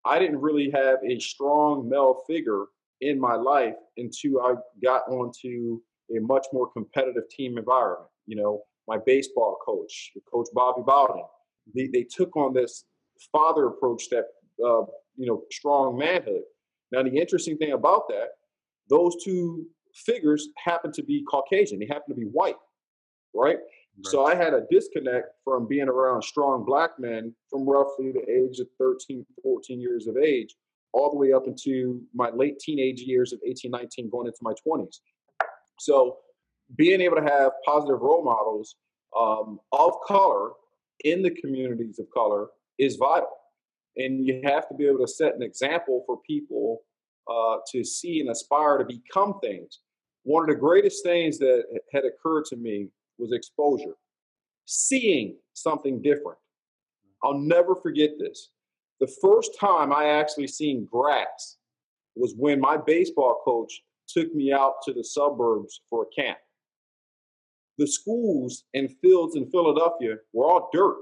I 0.05 0.19
didn't 0.19 0.41
really 0.41 0.69
have 0.71 0.99
a 1.07 1.19
strong 1.19 1.89
male 1.89 2.23
figure 2.27 2.65
in 3.01 3.19
my 3.19 3.35
life 3.35 3.75
until 3.97 4.41
I 4.41 4.55
got 4.83 5.07
onto 5.07 5.81
a 6.15 6.19
much 6.19 6.45
more 6.53 6.69
competitive 6.71 7.27
team 7.29 7.57
environment. 7.57 8.09
You 8.27 8.37
know, 8.37 8.61
my 8.87 8.97
baseball 9.05 9.57
coach, 9.65 10.11
Coach 10.31 10.47
Bobby 10.53 10.83
Bowden, 10.85 11.23
they, 11.73 11.87
they 11.91 12.03
took 12.03 12.35
on 12.35 12.53
this 12.53 12.85
father 13.31 13.67
approach 13.67 14.09
that, 14.09 14.25
uh, 14.63 14.85
you 15.15 15.25
know, 15.25 15.43
strong 15.51 15.97
manhood. 15.97 16.43
Now, 16.91 17.03
the 17.03 17.17
interesting 17.17 17.57
thing 17.57 17.71
about 17.71 18.07
that, 18.09 18.29
those 18.89 19.15
two 19.23 19.65
figures 19.95 20.49
happen 20.57 20.91
to 20.93 21.03
be 21.03 21.23
Caucasian, 21.29 21.79
they 21.79 21.85
happen 21.85 22.09
to 22.09 22.15
be 22.15 22.27
white, 22.31 22.55
right? 23.33 23.57
Right. 23.57 24.11
So 24.11 24.25
I 24.25 24.35
had 24.35 24.53
a 24.53 24.65
disconnect 24.69 25.27
from 25.43 25.67
being 25.67 25.87
around 25.87 26.21
strong 26.21 26.65
black 26.65 26.91
men 26.99 27.33
from 27.49 27.67
roughly 27.67 28.11
the 28.11 28.29
age 28.29 28.59
of 28.59 28.67
13, 28.77 29.25
14 29.41 29.79
years 29.79 30.07
of 30.07 30.17
age 30.17 30.55
all 30.95 31.11
the 31.11 31.17
way 31.17 31.33
up 31.33 31.45
into 31.45 32.01
my 32.13 32.29
late 32.29 32.57
teenage 32.57 33.01
years 33.01 33.33
of 33.33 33.39
18, 33.45 33.69
19, 33.69 34.09
going 34.09 34.27
into 34.27 34.39
my 34.41 34.53
20s. 34.65 34.99
So 35.77 36.17
being 36.77 37.01
able 37.01 37.17
to 37.17 37.23
have 37.23 37.51
positive 37.65 37.99
role 38.01 38.23
models 38.23 38.75
um, 39.17 39.59
of 39.71 39.93
color 40.07 40.51
in 41.03 41.21
the 41.21 41.31
communities 41.31 41.99
of 41.99 42.07
color 42.13 42.47
is 42.79 42.95
vital. 42.95 43.29
And 43.97 44.25
you 44.25 44.41
have 44.45 44.67
to 44.69 44.75
be 44.75 44.87
able 44.87 44.99
to 44.99 45.07
set 45.07 45.35
an 45.35 45.43
example 45.43 46.03
for 46.05 46.19
people 46.25 46.81
uh, 47.31 47.57
to 47.71 47.83
see 47.83 48.19
and 48.19 48.29
aspire 48.29 48.77
to 48.77 48.85
become 48.85 49.39
things. 49.41 49.79
One 50.23 50.43
of 50.43 50.49
the 50.49 50.59
greatest 50.59 51.03
things 51.03 51.37
that 51.39 51.63
had 51.93 52.03
occurred 52.05 52.45
to 52.45 52.55
me 52.55 52.87
was 53.17 53.31
exposure, 53.31 53.95
seeing 54.65 55.37
something 55.53 56.01
different. 56.01 56.37
I'll 57.23 57.37
never 57.37 57.75
forget 57.75 58.11
this. 58.19 58.49
The 58.99 59.13
first 59.21 59.51
time 59.59 59.91
I 59.91 60.05
actually 60.05 60.47
seen 60.47 60.87
grass 60.91 61.57
was 62.15 62.33
when 62.37 62.59
my 62.59 62.77
baseball 62.77 63.41
coach 63.43 63.81
took 64.07 64.33
me 64.33 64.53
out 64.53 64.75
to 64.85 64.93
the 64.93 65.03
suburbs 65.03 65.81
for 65.89 66.03
a 66.03 66.21
camp. 66.21 66.37
The 67.77 67.87
schools 67.87 68.63
and 68.73 68.89
fields 69.01 69.35
in 69.35 69.49
Philadelphia 69.49 70.15
were 70.31 70.45
all 70.45 70.69
dirt, 70.71 70.97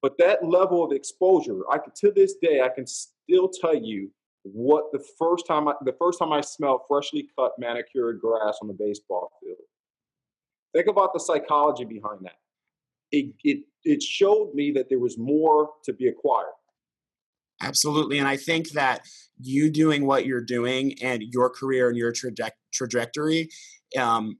but 0.00 0.16
that 0.18 0.46
level 0.46 0.84
of 0.84 0.92
exposure, 0.92 1.60
I 1.70 1.78
can 1.78 1.92
to 2.02 2.12
this 2.12 2.34
day 2.40 2.60
I 2.60 2.68
can 2.68 2.86
still 2.86 3.48
tell 3.48 3.74
you 3.74 4.10
what 4.52 4.84
the 4.92 5.04
first 5.18 5.46
time 5.46 5.68
I, 5.68 5.74
the 5.84 5.94
first 5.98 6.18
time 6.18 6.32
I 6.32 6.40
smelled 6.40 6.82
freshly 6.88 7.28
cut 7.38 7.52
manicured 7.58 8.20
grass 8.20 8.58
on 8.62 8.68
the 8.68 8.74
baseball 8.74 9.30
field. 9.42 9.56
Think 10.74 10.86
about 10.86 11.12
the 11.12 11.20
psychology 11.20 11.84
behind 11.84 12.20
that. 12.22 12.36
It, 13.10 13.32
it, 13.42 13.64
it 13.84 14.02
showed 14.02 14.52
me 14.54 14.70
that 14.72 14.88
there 14.90 14.98
was 14.98 15.16
more 15.16 15.70
to 15.84 15.92
be 15.92 16.08
acquired. 16.08 16.52
Absolutely. 17.60 18.18
And 18.18 18.28
I 18.28 18.36
think 18.36 18.70
that 18.70 19.00
you 19.40 19.70
doing 19.70 20.06
what 20.06 20.26
you're 20.26 20.44
doing 20.44 20.94
and 21.02 21.22
your 21.22 21.50
career 21.50 21.88
and 21.88 21.96
your 21.96 22.12
traje- 22.12 22.50
trajectory 22.72 23.48
um, 23.98 24.36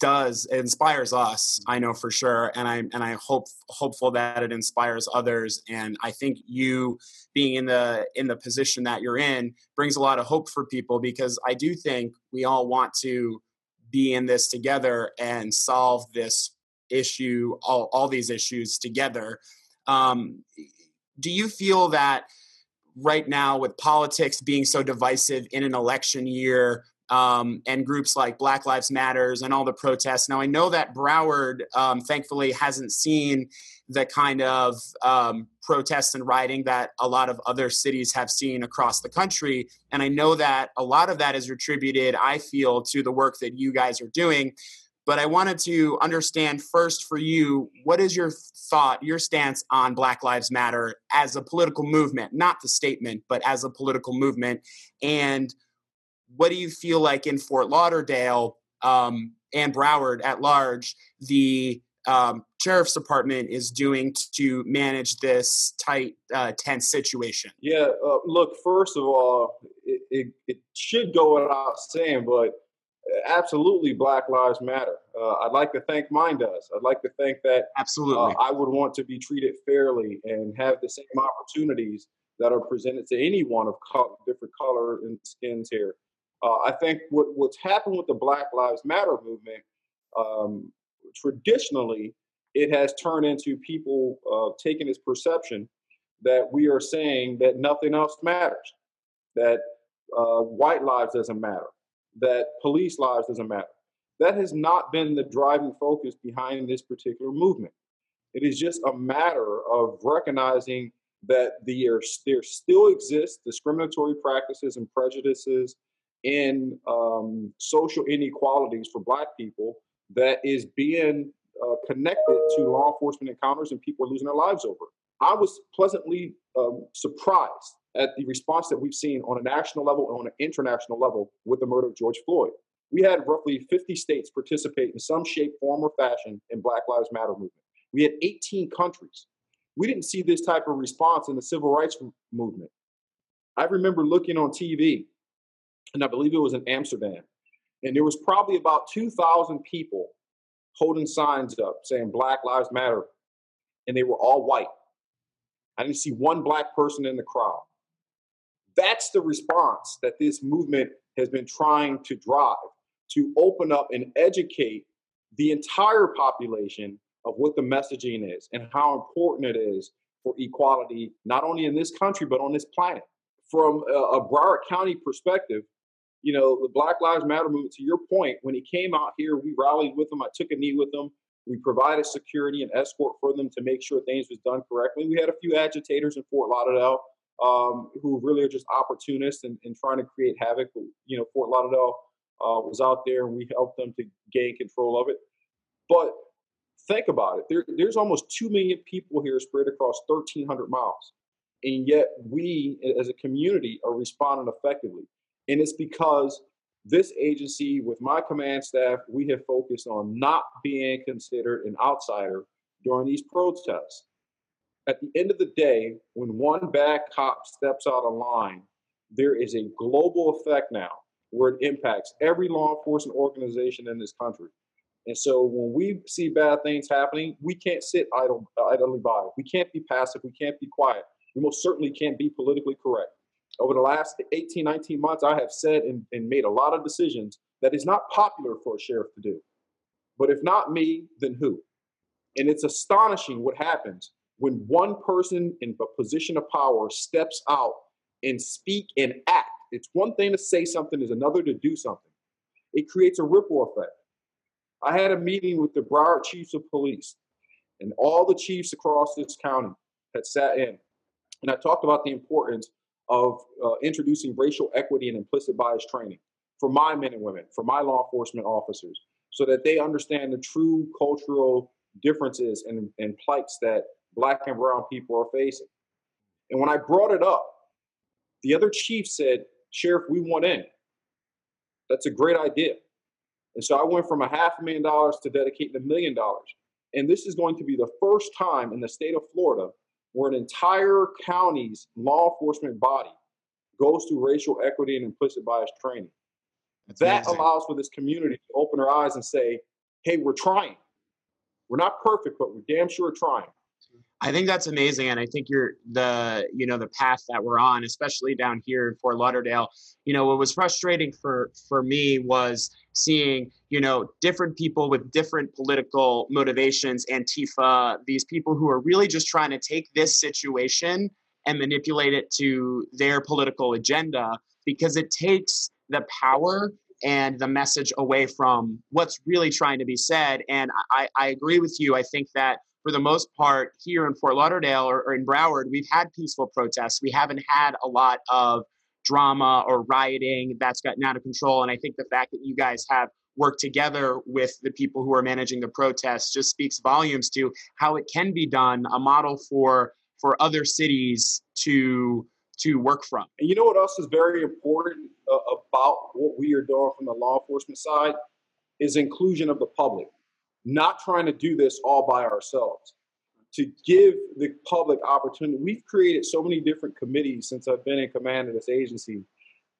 does 0.00 0.46
it 0.52 0.58
inspires 0.58 1.12
us 1.12 1.60
i 1.66 1.78
know 1.78 1.94
for 1.94 2.10
sure 2.10 2.52
and 2.54 2.68
i 2.68 2.76
and 2.76 3.02
i 3.02 3.14
hope 3.14 3.46
hopeful 3.68 4.10
that 4.10 4.42
it 4.42 4.52
inspires 4.52 5.08
others 5.14 5.62
and 5.68 5.96
i 6.02 6.10
think 6.10 6.38
you 6.46 6.98
being 7.34 7.54
in 7.54 7.64
the 7.64 8.06
in 8.14 8.26
the 8.26 8.36
position 8.36 8.84
that 8.84 9.00
you're 9.00 9.16
in 9.16 9.52
brings 9.74 9.96
a 9.96 10.00
lot 10.00 10.18
of 10.18 10.26
hope 10.26 10.48
for 10.50 10.66
people 10.66 11.00
because 11.00 11.38
i 11.48 11.54
do 11.54 11.74
think 11.74 12.14
we 12.32 12.44
all 12.44 12.68
want 12.68 12.92
to 12.92 13.40
be 13.90 14.14
in 14.14 14.26
this 14.26 14.48
together 14.48 15.10
and 15.18 15.52
solve 15.52 16.04
this 16.12 16.54
issue 16.90 17.56
all, 17.62 17.88
all 17.92 18.08
these 18.08 18.30
issues 18.30 18.78
together. 18.78 19.38
Um, 19.86 20.44
do 21.20 21.30
you 21.30 21.48
feel 21.48 21.88
that 21.88 22.24
right 22.96 23.28
now 23.28 23.58
with 23.58 23.76
politics 23.76 24.40
being 24.40 24.64
so 24.64 24.82
divisive 24.82 25.46
in 25.52 25.62
an 25.62 25.74
election 25.74 26.26
year 26.26 26.84
um, 27.10 27.62
and 27.66 27.86
groups 27.86 28.16
like 28.16 28.38
black 28.38 28.66
lives 28.66 28.90
matters 28.90 29.42
and 29.42 29.52
all 29.52 29.64
the 29.64 29.72
protests. 29.72 30.28
Now 30.28 30.40
i 30.40 30.46
know 30.46 30.68
that 30.70 30.94
broward 30.94 31.62
um, 31.74 32.00
thankfully 32.00 32.52
hasn't 32.52 32.92
seen 32.92 33.48
the 33.88 34.04
kind 34.04 34.42
of 34.42 34.74
um, 35.02 35.46
protests 35.62 36.14
and 36.14 36.26
rioting 36.26 36.64
that 36.64 36.90
a 37.00 37.08
lot 37.08 37.30
of 37.30 37.40
other 37.46 37.70
cities 37.70 38.12
have 38.14 38.30
seen 38.30 38.62
across 38.62 39.00
the 39.00 39.08
country. 39.08 39.68
And 39.92 40.02
i 40.02 40.08
know 40.08 40.34
that 40.34 40.70
a 40.76 40.84
lot 40.84 41.10
of 41.10 41.18
that 41.18 41.34
is 41.34 41.48
attributed 41.50 42.14
i 42.14 42.38
feel 42.38 42.82
to 42.82 43.02
the 43.02 43.12
work 43.12 43.36
that 43.40 43.58
you 43.58 43.72
guys 43.72 44.00
are 44.00 44.10
doing. 44.12 44.52
But 45.08 45.18
I 45.18 45.24
wanted 45.24 45.58
to 45.60 45.98
understand 46.02 46.62
first 46.62 47.06
for 47.06 47.16
you 47.16 47.70
what 47.84 47.98
is 47.98 48.14
your 48.14 48.30
thought, 48.70 49.02
your 49.02 49.18
stance 49.18 49.64
on 49.70 49.94
Black 49.94 50.22
Lives 50.22 50.50
Matter 50.50 50.96
as 51.10 51.34
a 51.34 51.40
political 51.40 51.82
movement, 51.82 52.34
not 52.34 52.58
the 52.60 52.68
statement, 52.68 53.22
but 53.26 53.40
as 53.46 53.64
a 53.64 53.70
political 53.70 54.12
movement, 54.12 54.60
and 55.02 55.54
what 56.38 56.50
do 56.50 56.56
you 56.56 56.70
feel 56.70 57.00
like 57.00 57.26
in 57.26 57.36
Fort 57.36 57.68
Lauderdale 57.68 58.56
um, 58.82 59.32
and 59.52 59.74
Broward 59.74 60.24
at 60.24 60.40
large 60.40 60.94
the 61.20 61.82
um, 62.06 62.44
sheriff's 62.62 62.94
department 62.94 63.50
is 63.50 63.70
doing 63.70 64.14
to 64.32 64.62
manage 64.64 65.16
this 65.16 65.74
tight, 65.84 66.14
uh, 66.32 66.52
tense 66.56 66.90
situation? 66.90 67.50
Yeah, 67.60 67.88
uh, 68.04 68.18
look, 68.24 68.56
first 68.62 68.96
of 68.96 69.02
all, 69.02 69.58
it, 69.84 70.00
it, 70.10 70.28
it 70.46 70.58
should 70.74 71.12
go 71.12 71.42
without 71.42 71.78
saying, 71.78 72.24
but 72.24 72.52
absolutely 73.26 73.92
black 73.92 74.28
lives 74.28 74.60
matter. 74.60 74.96
Uh, 75.20 75.32
i'd 75.42 75.52
like 75.52 75.72
to 75.72 75.80
think 75.82 76.06
mine 76.10 76.38
does. 76.38 76.70
I'd 76.74 76.82
like 76.82 77.02
to 77.02 77.10
think 77.18 77.38
that 77.42 77.64
absolutely. 77.78 78.34
Uh, 78.38 78.42
i 78.42 78.52
would 78.52 78.68
want 78.68 78.94
to 78.94 79.04
be 79.04 79.18
treated 79.18 79.54
fairly 79.66 80.20
and 80.24 80.54
have 80.56 80.76
the 80.82 80.88
same 80.90 81.06
opportunities 81.16 82.06
that 82.38 82.52
are 82.52 82.60
presented 82.60 83.06
to 83.08 83.16
anyone 83.16 83.66
of 83.66 83.74
color, 83.90 84.14
different 84.26 84.52
color 84.60 84.98
and 84.98 85.18
skins 85.24 85.68
here 85.72 85.94
uh, 86.42 86.58
i 86.66 86.72
think 86.80 87.00
what, 87.10 87.26
what's 87.34 87.58
happened 87.58 87.96
with 87.96 88.06
the 88.06 88.14
black 88.14 88.46
lives 88.54 88.82
matter 88.84 89.16
movement 89.24 89.62
um, 90.18 90.70
traditionally 91.14 92.14
it 92.54 92.74
has 92.74 92.94
turned 92.94 93.26
into 93.26 93.56
people 93.58 94.18
uh, 94.32 94.50
taking 94.62 94.86
this 94.86 94.98
perception 94.98 95.68
that 96.22 96.48
we 96.50 96.66
are 96.66 96.80
saying 96.80 97.38
that 97.38 97.58
nothing 97.58 97.94
else 97.94 98.16
matters 98.22 98.74
that 99.36 99.60
uh, 100.16 100.40
white 100.40 100.82
lives 100.82 101.14
doesn't 101.14 101.40
matter 101.40 101.66
that 102.20 102.46
police 102.62 102.98
lives 102.98 103.26
doesn't 103.28 103.48
matter. 103.48 103.68
That 104.20 104.36
has 104.36 104.52
not 104.52 104.92
been 104.92 105.14
the 105.14 105.24
driving 105.24 105.74
focus 105.78 106.14
behind 106.22 106.68
this 106.68 106.82
particular 106.82 107.32
movement. 107.32 107.72
It 108.34 108.42
is 108.42 108.58
just 108.58 108.80
a 108.86 108.96
matter 108.96 109.60
of 109.72 109.98
recognizing 110.02 110.92
that 111.26 111.52
there, 111.64 112.00
there 112.26 112.42
still 112.42 112.88
exists 112.88 113.38
discriminatory 113.44 114.14
practices 114.22 114.76
and 114.76 114.92
prejudices 114.92 115.76
in 116.24 116.78
um, 116.86 117.52
social 117.58 118.04
inequalities 118.04 118.88
for 118.92 119.00
Black 119.00 119.28
people 119.38 119.76
that 120.14 120.38
is 120.44 120.66
being 120.76 121.30
uh, 121.62 121.74
connected 121.86 122.38
to 122.56 122.62
law 122.62 122.92
enforcement 122.92 123.30
encounters 123.30 123.72
and 123.72 123.80
people 123.80 124.06
are 124.06 124.10
losing 124.10 124.26
their 124.26 124.34
lives 124.34 124.64
over. 124.64 124.86
I 125.20 125.34
was 125.34 125.60
pleasantly 125.74 126.34
um, 126.56 126.86
surprised 126.92 127.74
at 127.96 128.10
the 128.16 128.24
response 128.26 128.68
that 128.68 128.78
we've 128.78 128.94
seen 128.94 129.22
on 129.22 129.38
a 129.38 129.42
national 129.42 129.84
level 129.84 130.08
and 130.10 130.20
on 130.20 130.26
an 130.26 130.32
international 130.38 130.98
level 130.98 131.32
with 131.44 131.60
the 131.60 131.66
murder 131.66 131.88
of 131.88 131.96
George 131.96 132.18
Floyd. 132.24 132.50
We 132.90 133.02
had 133.02 133.26
roughly 133.26 133.66
50 133.68 133.94
states 133.96 134.30
participate 134.30 134.92
in 134.92 134.98
some 134.98 135.24
shape, 135.24 135.52
form, 135.60 135.82
or 135.82 135.92
fashion 135.98 136.40
in 136.50 136.60
Black 136.60 136.82
Lives 136.88 137.08
Matter 137.12 137.32
movement. 137.32 137.52
We 137.92 138.02
had 138.02 138.12
18 138.22 138.70
countries. 138.70 139.26
We 139.76 139.86
didn't 139.86 140.04
see 140.04 140.22
this 140.22 140.40
type 140.40 140.64
of 140.68 140.76
response 140.78 141.28
in 141.28 141.36
the 141.36 141.42
civil 141.42 141.74
rights 141.74 141.96
movement. 142.32 142.70
I 143.56 143.64
remember 143.64 144.06
looking 144.06 144.36
on 144.36 144.50
TV, 144.50 145.06
and 145.94 146.04
I 146.04 146.06
believe 146.06 146.34
it 146.34 146.38
was 146.38 146.54
in 146.54 146.62
Amsterdam, 146.68 147.22
and 147.82 147.94
there 147.94 148.04
was 148.04 148.16
probably 148.16 148.56
about 148.56 148.88
2,000 148.92 149.62
people 149.64 150.08
holding 150.76 151.06
signs 151.06 151.58
up 151.58 151.80
saying 151.84 152.10
Black 152.12 152.40
Lives 152.44 152.68
Matter, 152.72 153.04
and 153.86 153.96
they 153.96 154.02
were 154.02 154.16
all 154.16 154.46
white. 154.46 154.66
I 155.76 155.82
didn't 155.84 155.96
see 155.96 156.10
one 156.12 156.42
black 156.42 156.74
person 156.74 157.06
in 157.06 157.16
the 157.16 157.22
crowd. 157.22 157.60
That's 158.76 159.10
the 159.10 159.20
response 159.20 159.98
that 160.02 160.14
this 160.20 160.42
movement 160.42 160.90
has 161.16 161.28
been 161.28 161.46
trying 161.46 162.02
to 162.04 162.16
drive 162.16 162.56
to 163.12 163.32
open 163.36 163.72
up 163.72 163.88
and 163.90 164.12
educate 164.16 164.84
the 165.36 165.50
entire 165.50 166.08
population 166.16 166.98
of 167.24 167.34
what 167.36 167.56
the 167.56 167.62
messaging 167.62 168.34
is 168.36 168.48
and 168.52 168.68
how 168.72 168.94
important 168.94 169.56
it 169.56 169.58
is 169.58 169.92
for 170.22 170.34
equality, 170.38 171.12
not 171.24 171.44
only 171.44 171.64
in 171.64 171.74
this 171.74 171.90
country, 171.90 172.26
but 172.26 172.40
on 172.40 172.52
this 172.52 172.66
planet. 172.66 173.02
From 173.50 173.82
a, 173.88 174.20
Broward 174.20 174.58
County 174.68 174.94
perspective, 174.94 175.62
you 176.22 176.32
know, 176.32 176.58
the 176.60 176.68
Black 176.72 176.96
Lives 177.00 177.24
Matter 177.24 177.48
movement, 177.48 177.72
to 177.74 177.82
your 177.82 177.98
point, 178.10 178.38
when 178.42 178.54
he 178.54 178.60
came 178.62 178.94
out 178.94 179.12
here, 179.16 179.36
we 179.36 179.54
rallied 179.56 179.96
with 179.96 180.10
him. 180.10 180.22
I 180.22 180.26
took 180.34 180.48
a 180.50 180.56
knee 180.56 180.74
with 180.74 180.88
him. 180.92 181.10
We 181.46 181.56
provided 181.58 182.04
security 182.04 182.62
and 182.62 182.70
escort 182.74 183.16
for 183.20 183.34
them 183.34 183.48
to 183.56 183.62
make 183.62 183.82
sure 183.82 184.02
things 184.02 184.26
was 184.28 184.38
done 184.44 184.62
correctly. 184.70 185.06
We 185.08 185.18
had 185.18 185.30
a 185.30 185.38
few 185.40 185.56
agitators 185.56 186.16
in 186.16 186.24
Fort 186.30 186.50
Lauderdale 186.50 187.00
um, 187.42 187.90
who 188.02 188.20
really 188.22 188.42
are 188.42 188.48
just 188.48 188.66
opportunists 188.74 189.44
and, 189.44 189.56
and, 189.64 189.76
trying 189.76 189.98
to 189.98 190.04
create 190.04 190.34
havoc. 190.40 190.68
You 191.06 191.18
know, 191.18 191.24
Fort 191.32 191.48
Lauderdale 191.50 191.94
uh, 192.40 192.60
was 192.60 192.80
out 192.80 193.02
there 193.06 193.26
and 193.26 193.36
we 193.36 193.48
helped 193.54 193.78
them 193.78 193.94
to 193.96 194.04
gain 194.32 194.56
control 194.56 195.00
of 195.00 195.08
it. 195.08 195.16
But 195.88 196.12
think 196.88 197.06
about 197.08 197.38
it. 197.38 197.44
There, 197.48 197.64
there's 197.76 197.96
almost 197.96 198.24
2 198.36 198.50
million 198.50 198.78
people 198.90 199.22
here 199.22 199.38
spread 199.38 199.68
across 199.68 200.00
1,300 200.06 200.68
miles. 200.68 201.12
And 201.62 201.88
yet 201.88 202.08
we 202.24 202.78
as 203.00 203.08
a 203.08 203.14
community 203.14 203.80
are 203.84 203.94
responding 203.94 204.52
effectively. 204.52 205.04
And 205.48 205.60
it's 205.60 205.72
because 205.72 206.40
this 206.84 207.12
agency, 207.20 207.80
with 207.80 208.00
my 208.00 208.20
command 208.20 208.64
staff, 208.64 209.00
we 209.08 209.26
have 209.28 209.44
focused 209.46 209.86
on 209.86 210.18
not 210.18 210.44
being 210.62 211.02
considered 211.06 211.64
an 211.66 211.74
outsider 211.82 212.44
during 212.84 213.06
these 213.06 213.22
protests. 213.22 214.04
At 214.88 215.00
the 215.00 215.10
end 215.16 215.30
of 215.30 215.38
the 215.38 215.52
day, 215.56 215.96
when 216.14 216.30
one 216.30 216.70
bad 216.70 217.02
cop 217.14 217.40
steps 217.44 217.86
out 217.86 218.04
of 218.04 218.14
line, 218.14 218.62
there 219.10 219.34
is 219.34 219.54
a 219.54 219.68
global 219.78 220.40
effect 220.40 220.72
now 220.72 220.90
where 221.30 221.50
it 221.50 221.58
impacts 221.60 222.14
every 222.22 222.48
law 222.48 222.76
enforcement 222.76 223.16
organization 223.16 223.88
in 223.88 223.98
this 223.98 224.14
country. 224.20 224.48
And 225.06 225.16
so 225.16 225.42
when 225.42 225.72
we 225.74 226.00
see 226.06 226.28
bad 226.28 226.62
things 226.62 226.88
happening, 226.90 227.36
we 227.40 227.54
can't 227.54 227.82
sit 227.82 228.06
idle, 228.16 228.44
idly 228.70 229.00
by. 229.02 229.26
We 229.36 229.42
can't 229.42 229.70
be 229.72 229.80
passive. 229.80 230.22
We 230.24 230.30
can't 230.30 230.58
be 230.60 230.68
quiet. 230.70 231.04
We 231.34 231.42
most 231.42 231.62
certainly 231.62 231.90
can't 231.90 232.18
be 232.18 232.30
politically 232.30 232.76
correct. 232.82 233.10
Over 233.60 233.74
the 233.74 233.80
last 233.80 234.14
18, 234.32 234.64
19 234.64 235.00
months, 235.00 235.24
I 235.24 235.34
have 235.38 235.50
said 235.50 235.82
and, 235.82 236.02
and 236.12 236.28
made 236.28 236.44
a 236.44 236.50
lot 236.50 236.74
of 236.74 236.84
decisions 236.84 237.38
that 237.62 237.74
is 237.74 237.84
not 237.84 238.08
popular 238.10 238.54
for 238.62 238.76
a 238.76 238.80
sheriff 238.80 239.08
to 239.14 239.20
do. 239.20 239.40
But 240.18 240.30
if 240.30 240.38
not 240.42 240.72
me, 240.72 241.04
then 241.20 241.36
who? 241.40 241.60
And 242.36 242.48
it's 242.48 242.64
astonishing 242.64 243.40
what 243.40 243.56
happens 243.56 244.12
when 244.38 244.64
one 244.68 244.96
person 245.04 245.56
in 245.60 245.76
a 245.80 245.84
position 246.00 246.36
of 246.36 246.48
power 246.50 246.88
steps 246.90 247.42
out 247.50 247.72
and 248.22 248.40
speak 248.40 248.86
and 248.96 249.14
act. 249.26 249.50
It's 249.72 249.88
one 249.92 250.14
thing 250.14 250.32
to 250.32 250.38
say 250.38 250.64
something, 250.64 251.02
is 251.02 251.10
another 251.10 251.42
to 251.42 251.54
do 251.54 251.76
something. 251.76 252.10
It 252.72 252.88
creates 252.88 253.18
a 253.18 253.24
ripple 253.24 253.72
effect. 253.72 253.92
I 254.82 254.96
had 254.96 255.10
a 255.10 255.18
meeting 255.18 255.60
with 255.60 255.74
the 255.74 255.80
Broward 255.80 256.24
chiefs 256.24 256.54
of 256.54 256.68
police, 256.70 257.16
and 257.80 257.92
all 257.98 258.24
the 258.24 258.34
chiefs 258.34 258.72
across 258.72 259.14
this 259.16 259.36
county 259.42 259.70
had 260.14 260.24
sat 260.24 260.58
in. 260.58 260.78
And 261.42 261.50
I 261.50 261.56
talked 261.56 261.84
about 261.84 262.04
the 262.04 262.12
importance 262.12 262.68
of 263.08 263.40
uh, 263.64 263.74
introducing 263.82 264.34
racial 264.36 264.70
equity 264.74 265.08
and 265.08 265.16
implicit 265.16 265.56
bias 265.56 265.84
training 265.90 266.18
for 266.60 266.68
my 266.68 266.94
men 266.94 267.14
and 267.14 267.22
women, 267.22 267.44
for 267.54 267.64
my 267.64 267.80
law 267.80 268.04
enforcement 268.04 268.46
officers, 268.46 268.98
so 269.30 269.44
that 269.44 269.64
they 269.64 269.78
understand 269.78 270.32
the 270.32 270.38
true 270.38 270.86
cultural 270.98 271.72
differences 272.02 272.64
and, 272.68 272.88
and 272.98 273.16
plights 273.24 273.58
that 273.62 273.84
black 274.14 274.40
and 274.46 274.56
brown 274.56 274.82
people 274.90 275.16
are 275.16 275.26
facing. 275.32 275.66
And 276.50 276.60
when 276.60 276.68
I 276.68 276.76
brought 276.76 277.12
it 277.12 277.22
up, 277.22 277.46
the 278.42 278.54
other 278.54 278.70
chief 278.72 279.06
said, 279.06 279.44
Sheriff, 279.70 280.04
we 280.08 280.20
want 280.20 280.44
in. 280.44 280.64
That's 281.90 282.06
a 282.06 282.10
great 282.10 282.36
idea. 282.36 282.74
And 283.54 283.64
so 283.64 283.76
I 283.76 283.84
went 283.84 284.06
from 284.06 284.22
a 284.22 284.28
half 284.28 284.52
million 284.62 284.82
dollars 284.82 285.18
to 285.22 285.30
dedicating 285.30 285.76
a 285.76 285.80
million 285.80 286.14
dollars. 286.14 286.48
And 286.94 287.08
this 287.08 287.26
is 287.26 287.34
going 287.34 287.56
to 287.58 287.64
be 287.64 287.76
the 287.76 287.88
first 288.00 288.30
time 288.38 288.72
in 288.72 288.80
the 288.80 288.88
state 288.88 289.14
of 289.14 289.22
Florida 289.34 289.70
where 290.12 290.30
an 290.30 290.36
entire 290.36 291.06
county's 291.24 291.88
law 291.96 292.32
enforcement 292.32 292.78
body 292.80 293.10
goes 293.80 294.06
through 294.08 294.26
racial 294.26 294.58
equity 294.64 294.96
and 294.96 295.04
implicit 295.04 295.44
bias 295.44 295.70
training. 295.80 296.10
That's 296.86 297.00
that 297.00 297.26
amazing. 297.26 297.40
allows 297.40 297.64
for 297.66 297.76
this 297.76 297.88
community 297.88 298.36
to 298.36 298.54
open 298.54 298.78
their 298.78 298.90
eyes 298.90 299.14
and 299.14 299.24
say, 299.24 299.60
hey, 300.04 300.16
we're 300.16 300.32
trying. 300.32 300.76
We're 301.68 301.76
not 301.76 302.02
perfect, 302.02 302.36
but 302.38 302.54
we're 302.54 302.62
damn 302.66 302.88
sure 302.88 303.12
trying. 303.16 303.46
I 304.20 304.32
think 304.32 304.48
that's 304.48 304.66
amazing, 304.66 305.10
and 305.10 305.20
I 305.20 305.26
think 305.26 305.48
you're 305.48 305.74
the 305.92 306.48
you 306.52 306.66
know 306.66 306.76
the 306.76 306.88
path 306.88 307.22
that 307.28 307.42
we're 307.42 307.60
on, 307.60 307.84
especially 307.84 308.34
down 308.34 308.60
here 308.66 308.88
in 308.88 308.96
Fort 308.96 309.16
Lauderdale. 309.16 309.68
You 310.06 310.12
know 310.12 310.26
what 310.26 310.38
was 310.38 310.52
frustrating 310.52 311.12
for 311.12 311.52
for 311.68 311.84
me 311.84 312.18
was 312.18 312.68
seeing 312.98 313.50
you 313.70 313.80
know 313.80 314.08
different 314.20 314.56
people 314.56 314.90
with 314.90 315.10
different 315.10 315.54
political 315.54 316.26
motivations, 316.30 317.04
Antifa, 317.10 317.98
these 318.06 318.24
people 318.24 318.54
who 318.54 318.68
are 318.68 318.80
really 318.80 319.08
just 319.08 319.26
trying 319.26 319.50
to 319.50 319.58
take 319.58 319.88
this 319.94 320.20
situation 320.20 321.10
and 321.46 321.58
manipulate 321.58 322.12
it 322.12 322.30
to 322.38 322.84
their 322.92 323.20
political 323.20 323.72
agenda 323.72 324.30
because 324.66 324.96
it 324.96 325.10
takes 325.10 325.70
the 325.88 326.02
power 326.20 326.72
and 327.04 327.38
the 327.38 327.48
message 327.48 327.92
away 327.96 328.26
from 328.26 328.78
what's 328.90 329.20
really 329.26 329.50
trying 329.50 329.78
to 329.78 329.84
be 329.84 329.96
said. 329.96 330.42
And 330.48 330.70
I, 330.90 331.08
I 331.16 331.28
agree 331.28 331.58
with 331.58 331.76
you. 331.78 331.94
I 331.94 332.02
think 332.02 332.28
that 332.34 332.58
for 332.82 332.92
the 332.92 332.98
most 332.98 333.28
part, 333.36 333.72
here 333.82 334.06
in 334.06 334.14
Fort 334.14 334.34
Lauderdale 334.34 334.84
or, 334.84 335.02
or 335.02 335.14
in 335.14 335.24
Broward, 335.24 335.64
we've 335.70 335.86
had 335.90 336.12
peaceful 336.12 336.50
protests. 336.54 337.00
We 337.02 337.10
haven't 337.10 337.42
had 337.48 337.74
a 337.82 337.88
lot 337.88 338.20
of 338.30 338.62
drama 339.08 339.64
or 339.66 339.82
rioting 339.84 340.56
that's 340.60 340.80
gotten 340.80 341.02
out 341.04 341.16
of 341.16 341.22
control. 341.22 341.62
And 341.62 341.70
I 341.70 341.76
think 341.76 341.96
the 341.96 342.04
fact 342.10 342.30
that 342.32 342.40
you 342.42 342.54
guys 342.54 342.84
have 342.90 343.08
worked 343.36 343.60
together 343.60 344.18
with 344.26 344.52
the 344.62 344.70
people 344.72 345.04
who 345.04 345.14
are 345.14 345.22
managing 345.22 345.60
the 345.60 345.68
protests 345.68 346.32
just 346.32 346.50
speaks 346.50 346.80
volumes 346.80 347.30
to 347.30 347.52
how 347.78 347.96
it 347.96 348.04
can 348.12 348.32
be 348.32 348.46
done, 348.46 348.84
a 348.92 348.98
model 348.98 349.38
for 349.48 349.92
for 350.20 350.40
other 350.42 350.64
cities 350.64 351.42
to 351.54 352.26
to 352.58 352.74
work 352.74 353.04
from. 353.04 353.24
And 353.38 353.48
you 353.48 353.54
know 353.54 353.64
what 353.64 353.76
else 353.76 353.96
is 353.98 354.08
very 354.10 354.42
important 354.42 355.10
uh, 355.32 355.36
about 355.36 355.96
what 356.14 356.34
we 356.38 356.52
are 356.54 356.62
doing 356.62 356.90
from 356.96 357.06
the 357.06 357.12
law 357.12 357.40
enforcement 357.40 357.78
side 357.78 358.14
is 358.80 358.96
inclusion 358.96 359.48
of 359.48 359.58
the 359.58 359.66
public 359.76 360.08
not 360.64 360.98
trying 361.02 361.26
to 361.26 361.32
do 361.32 361.56
this 361.56 361.80
all 361.84 362.06
by 362.06 362.24
ourselves. 362.24 362.94
To 363.58 363.66
give 363.84 364.14
the 364.36 364.54
public 364.64 365.00
opportunity, 365.04 365.58
we've 365.60 365.84
created 365.84 366.24
so 366.24 366.40
many 366.40 366.60
different 366.60 366.96
committees 366.96 367.48
since 367.48 367.66
I've 367.66 367.84
been 367.84 367.98
in 367.98 368.08
command 368.08 368.46
of 368.46 368.54
this 368.54 368.68
agency, 368.68 369.24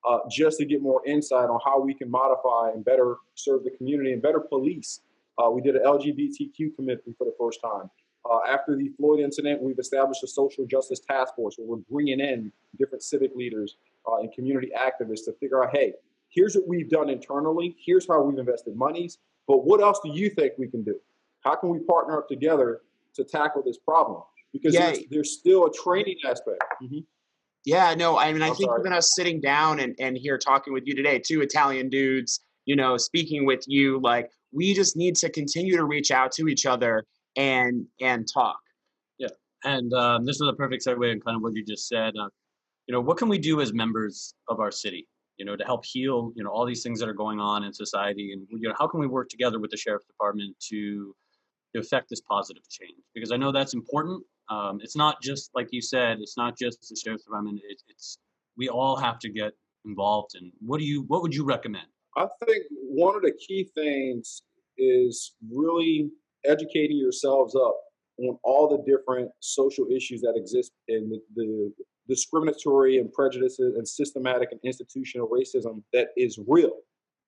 uh, 0.04 0.18
just 0.28 0.58
to 0.58 0.64
get 0.64 0.82
more 0.82 1.00
insight 1.06 1.48
on 1.48 1.60
how 1.64 1.80
we 1.80 1.94
can 1.94 2.10
modify 2.10 2.70
and 2.74 2.84
better 2.84 3.18
serve 3.36 3.62
the 3.62 3.70
community 3.70 4.12
and 4.12 4.20
better 4.20 4.40
police. 4.40 5.02
Uh, 5.38 5.48
we 5.50 5.60
did 5.60 5.76
an 5.76 5.82
LGBTQ 5.84 6.74
committee 6.74 7.14
for 7.16 7.24
the 7.24 7.34
first 7.38 7.60
time. 7.62 7.88
Uh, 8.28 8.40
after 8.48 8.74
the 8.74 8.88
Floyd 8.96 9.20
incident, 9.20 9.62
we've 9.62 9.78
established 9.78 10.24
a 10.24 10.26
social 10.26 10.66
justice 10.66 10.98
task 10.98 11.36
force 11.36 11.54
where 11.56 11.68
we're 11.68 11.84
bringing 11.88 12.18
in 12.18 12.50
different 12.80 13.04
civic 13.04 13.30
leaders 13.36 13.76
uh, 14.10 14.16
and 14.16 14.32
community 14.32 14.72
activists 14.76 15.24
to 15.26 15.32
figure 15.38 15.62
out, 15.62 15.70
hey, 15.70 15.92
here's 16.30 16.56
what 16.56 16.66
we've 16.66 16.90
done 16.90 17.08
internally. 17.08 17.76
Here's 17.78 18.08
how 18.08 18.22
we've 18.22 18.40
invested 18.40 18.74
monies. 18.74 19.18
But 19.46 19.64
what 19.64 19.80
else 19.80 20.00
do 20.02 20.10
you 20.10 20.30
think 20.30 20.54
we 20.58 20.66
can 20.66 20.82
do? 20.82 20.98
How 21.42 21.54
can 21.54 21.68
we 21.68 21.78
partner 21.78 22.18
up 22.18 22.26
together 22.26 22.80
to 23.18 23.24
tackle 23.24 23.62
this 23.64 23.78
problem? 23.78 24.22
Because 24.52 24.74
yeah. 24.74 24.86
there's, 24.86 24.98
there's, 25.10 25.38
still 25.38 25.66
a 25.66 25.72
training 25.72 26.16
aspect. 26.24 26.62
Mm-hmm. 26.82 27.00
Yeah, 27.66 27.94
no, 27.94 28.18
I 28.18 28.32
mean, 28.32 28.42
I 28.42 28.48
I'm 28.48 28.54
think 28.54 28.70
sorry. 28.70 28.80
even 28.80 28.92
us 28.94 29.14
sitting 29.14 29.40
down 29.40 29.80
and, 29.80 29.94
and 29.98 30.16
here 30.16 30.38
talking 30.38 30.72
with 30.72 30.86
you 30.86 30.94
today, 30.94 31.18
two 31.18 31.42
Italian 31.42 31.90
dudes, 31.90 32.40
you 32.64 32.76
know, 32.76 32.96
speaking 32.96 33.44
with 33.44 33.64
you, 33.66 34.00
like 34.02 34.30
we 34.52 34.74
just 34.74 34.96
need 34.96 35.16
to 35.16 35.28
continue 35.30 35.76
to 35.76 35.84
reach 35.84 36.10
out 36.10 36.32
to 36.32 36.48
each 36.48 36.66
other 36.66 37.04
and 37.36 37.86
and 38.00 38.26
talk. 38.32 38.58
Yeah, 39.18 39.28
and 39.64 39.92
um, 39.92 40.24
this 40.24 40.36
is 40.36 40.48
a 40.48 40.52
perfect 40.52 40.84
segue 40.86 41.12
in 41.12 41.20
kind 41.20 41.36
of 41.36 41.42
what 41.42 41.54
you 41.54 41.64
just 41.64 41.88
said. 41.88 42.14
Uh, 42.18 42.28
you 42.86 42.92
know, 42.92 43.00
what 43.00 43.18
can 43.18 43.28
we 43.28 43.38
do 43.38 43.60
as 43.60 43.72
members 43.72 44.34
of 44.48 44.60
our 44.60 44.70
city? 44.70 45.06
You 45.36 45.44
know, 45.44 45.56
to 45.56 45.64
help 45.64 45.84
heal, 45.84 46.32
you 46.34 46.42
know, 46.42 46.50
all 46.50 46.66
these 46.66 46.82
things 46.82 47.00
that 47.00 47.08
are 47.08 47.14
going 47.14 47.38
on 47.38 47.64
in 47.64 47.72
society, 47.72 48.32
and 48.32 48.46
you 48.50 48.68
know, 48.68 48.74
how 48.78 48.86
can 48.86 49.00
we 49.00 49.06
work 49.06 49.28
together 49.28 49.58
with 49.58 49.70
the 49.70 49.76
sheriff's 49.76 50.06
department 50.06 50.56
to 50.70 51.14
to 51.74 51.80
affect 51.80 52.08
this 52.10 52.20
positive 52.20 52.62
change? 52.68 52.98
Because 53.14 53.32
I 53.32 53.36
know 53.36 53.52
that's 53.52 53.74
important. 53.74 54.22
Um, 54.48 54.80
it's 54.82 54.96
not 54.96 55.20
just 55.22 55.50
like 55.54 55.68
you 55.70 55.82
said. 55.82 56.18
It's 56.20 56.36
not 56.36 56.56
just 56.56 56.88
the 56.88 56.96
sheriff's 56.96 57.24
department. 57.24 57.60
It, 57.68 57.82
it's 57.88 58.18
we 58.56 58.68
all 58.68 58.96
have 58.96 59.18
to 59.20 59.28
get 59.28 59.52
involved. 59.84 60.34
And 60.34 60.52
what 60.60 60.78
do 60.78 60.84
you? 60.84 61.02
What 61.02 61.22
would 61.22 61.34
you 61.34 61.44
recommend? 61.44 61.86
I 62.16 62.26
think 62.44 62.64
one 62.70 63.14
of 63.14 63.22
the 63.22 63.32
key 63.32 63.70
things 63.74 64.42
is 64.76 65.34
really 65.52 66.10
educating 66.44 66.96
yourselves 66.96 67.54
up 67.54 67.76
on 68.18 68.38
all 68.42 68.68
the 68.68 68.82
different 68.90 69.30
social 69.40 69.86
issues 69.90 70.20
that 70.22 70.34
exist 70.36 70.72
in 70.88 71.08
the, 71.08 71.20
the 71.36 71.72
discriminatory 72.08 72.98
and 72.98 73.12
prejudices 73.12 73.76
and 73.76 73.86
systematic 73.86 74.50
and 74.50 74.60
institutional 74.64 75.28
racism 75.28 75.82
that 75.92 76.08
is 76.16 76.38
real, 76.48 76.72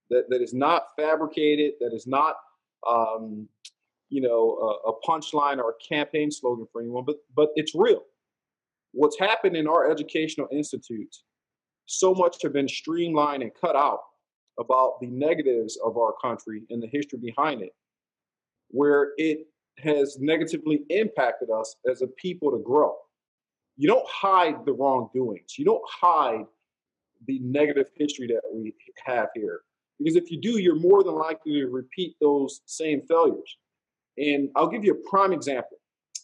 that, 0.08 0.24
that 0.28 0.42
is 0.42 0.54
not 0.54 0.84
fabricated, 0.96 1.74
that 1.80 1.92
is 1.92 2.06
not, 2.06 2.36
um, 2.88 3.46
you 4.10 4.20
know, 4.20 4.58
a, 4.86 4.90
a 4.90 5.00
punchline 5.08 5.58
or 5.58 5.70
a 5.70 5.94
campaign 5.94 6.30
slogan 6.30 6.66
for 6.72 6.80
anyone, 6.82 7.04
but 7.04 7.16
but 7.34 7.50
it's 7.54 7.74
real. 7.74 8.02
What's 8.92 9.18
happened 9.18 9.56
in 9.56 9.68
our 9.68 9.90
educational 9.90 10.48
institutes, 10.52 11.22
so 11.86 12.12
much 12.12 12.42
have 12.42 12.52
been 12.52 12.68
streamlined 12.68 13.42
and 13.42 13.52
cut 13.58 13.76
out 13.76 14.00
about 14.58 15.00
the 15.00 15.06
negatives 15.06 15.78
of 15.84 15.96
our 15.96 16.12
country 16.20 16.64
and 16.70 16.82
the 16.82 16.88
history 16.88 17.18
behind 17.18 17.62
it, 17.62 17.74
where 18.68 19.12
it 19.16 19.46
has 19.78 20.18
negatively 20.20 20.82
impacted 20.90 21.48
us 21.50 21.76
as 21.88 22.02
a 22.02 22.06
people 22.06 22.50
to 22.50 22.58
grow. 22.58 22.94
You 23.76 23.88
don't 23.88 24.06
hide 24.08 24.66
the 24.66 24.72
wrongdoings. 24.72 25.56
You 25.56 25.64
don't 25.64 25.82
hide 25.88 26.44
the 27.26 27.38
negative 27.38 27.86
history 27.96 28.26
that 28.26 28.42
we 28.52 28.74
have 29.04 29.28
here. 29.34 29.60
Because 29.98 30.16
if 30.16 30.30
you 30.30 30.40
do, 30.40 30.58
you're 30.58 30.78
more 30.78 31.02
than 31.02 31.14
likely 31.14 31.60
to 31.60 31.66
repeat 31.66 32.16
those 32.20 32.60
same 32.66 33.02
failures. 33.06 33.56
And 34.18 34.50
I'll 34.56 34.68
give 34.68 34.84
you 34.84 34.92
a 34.92 35.08
prime 35.08 35.32
example. 35.32 35.78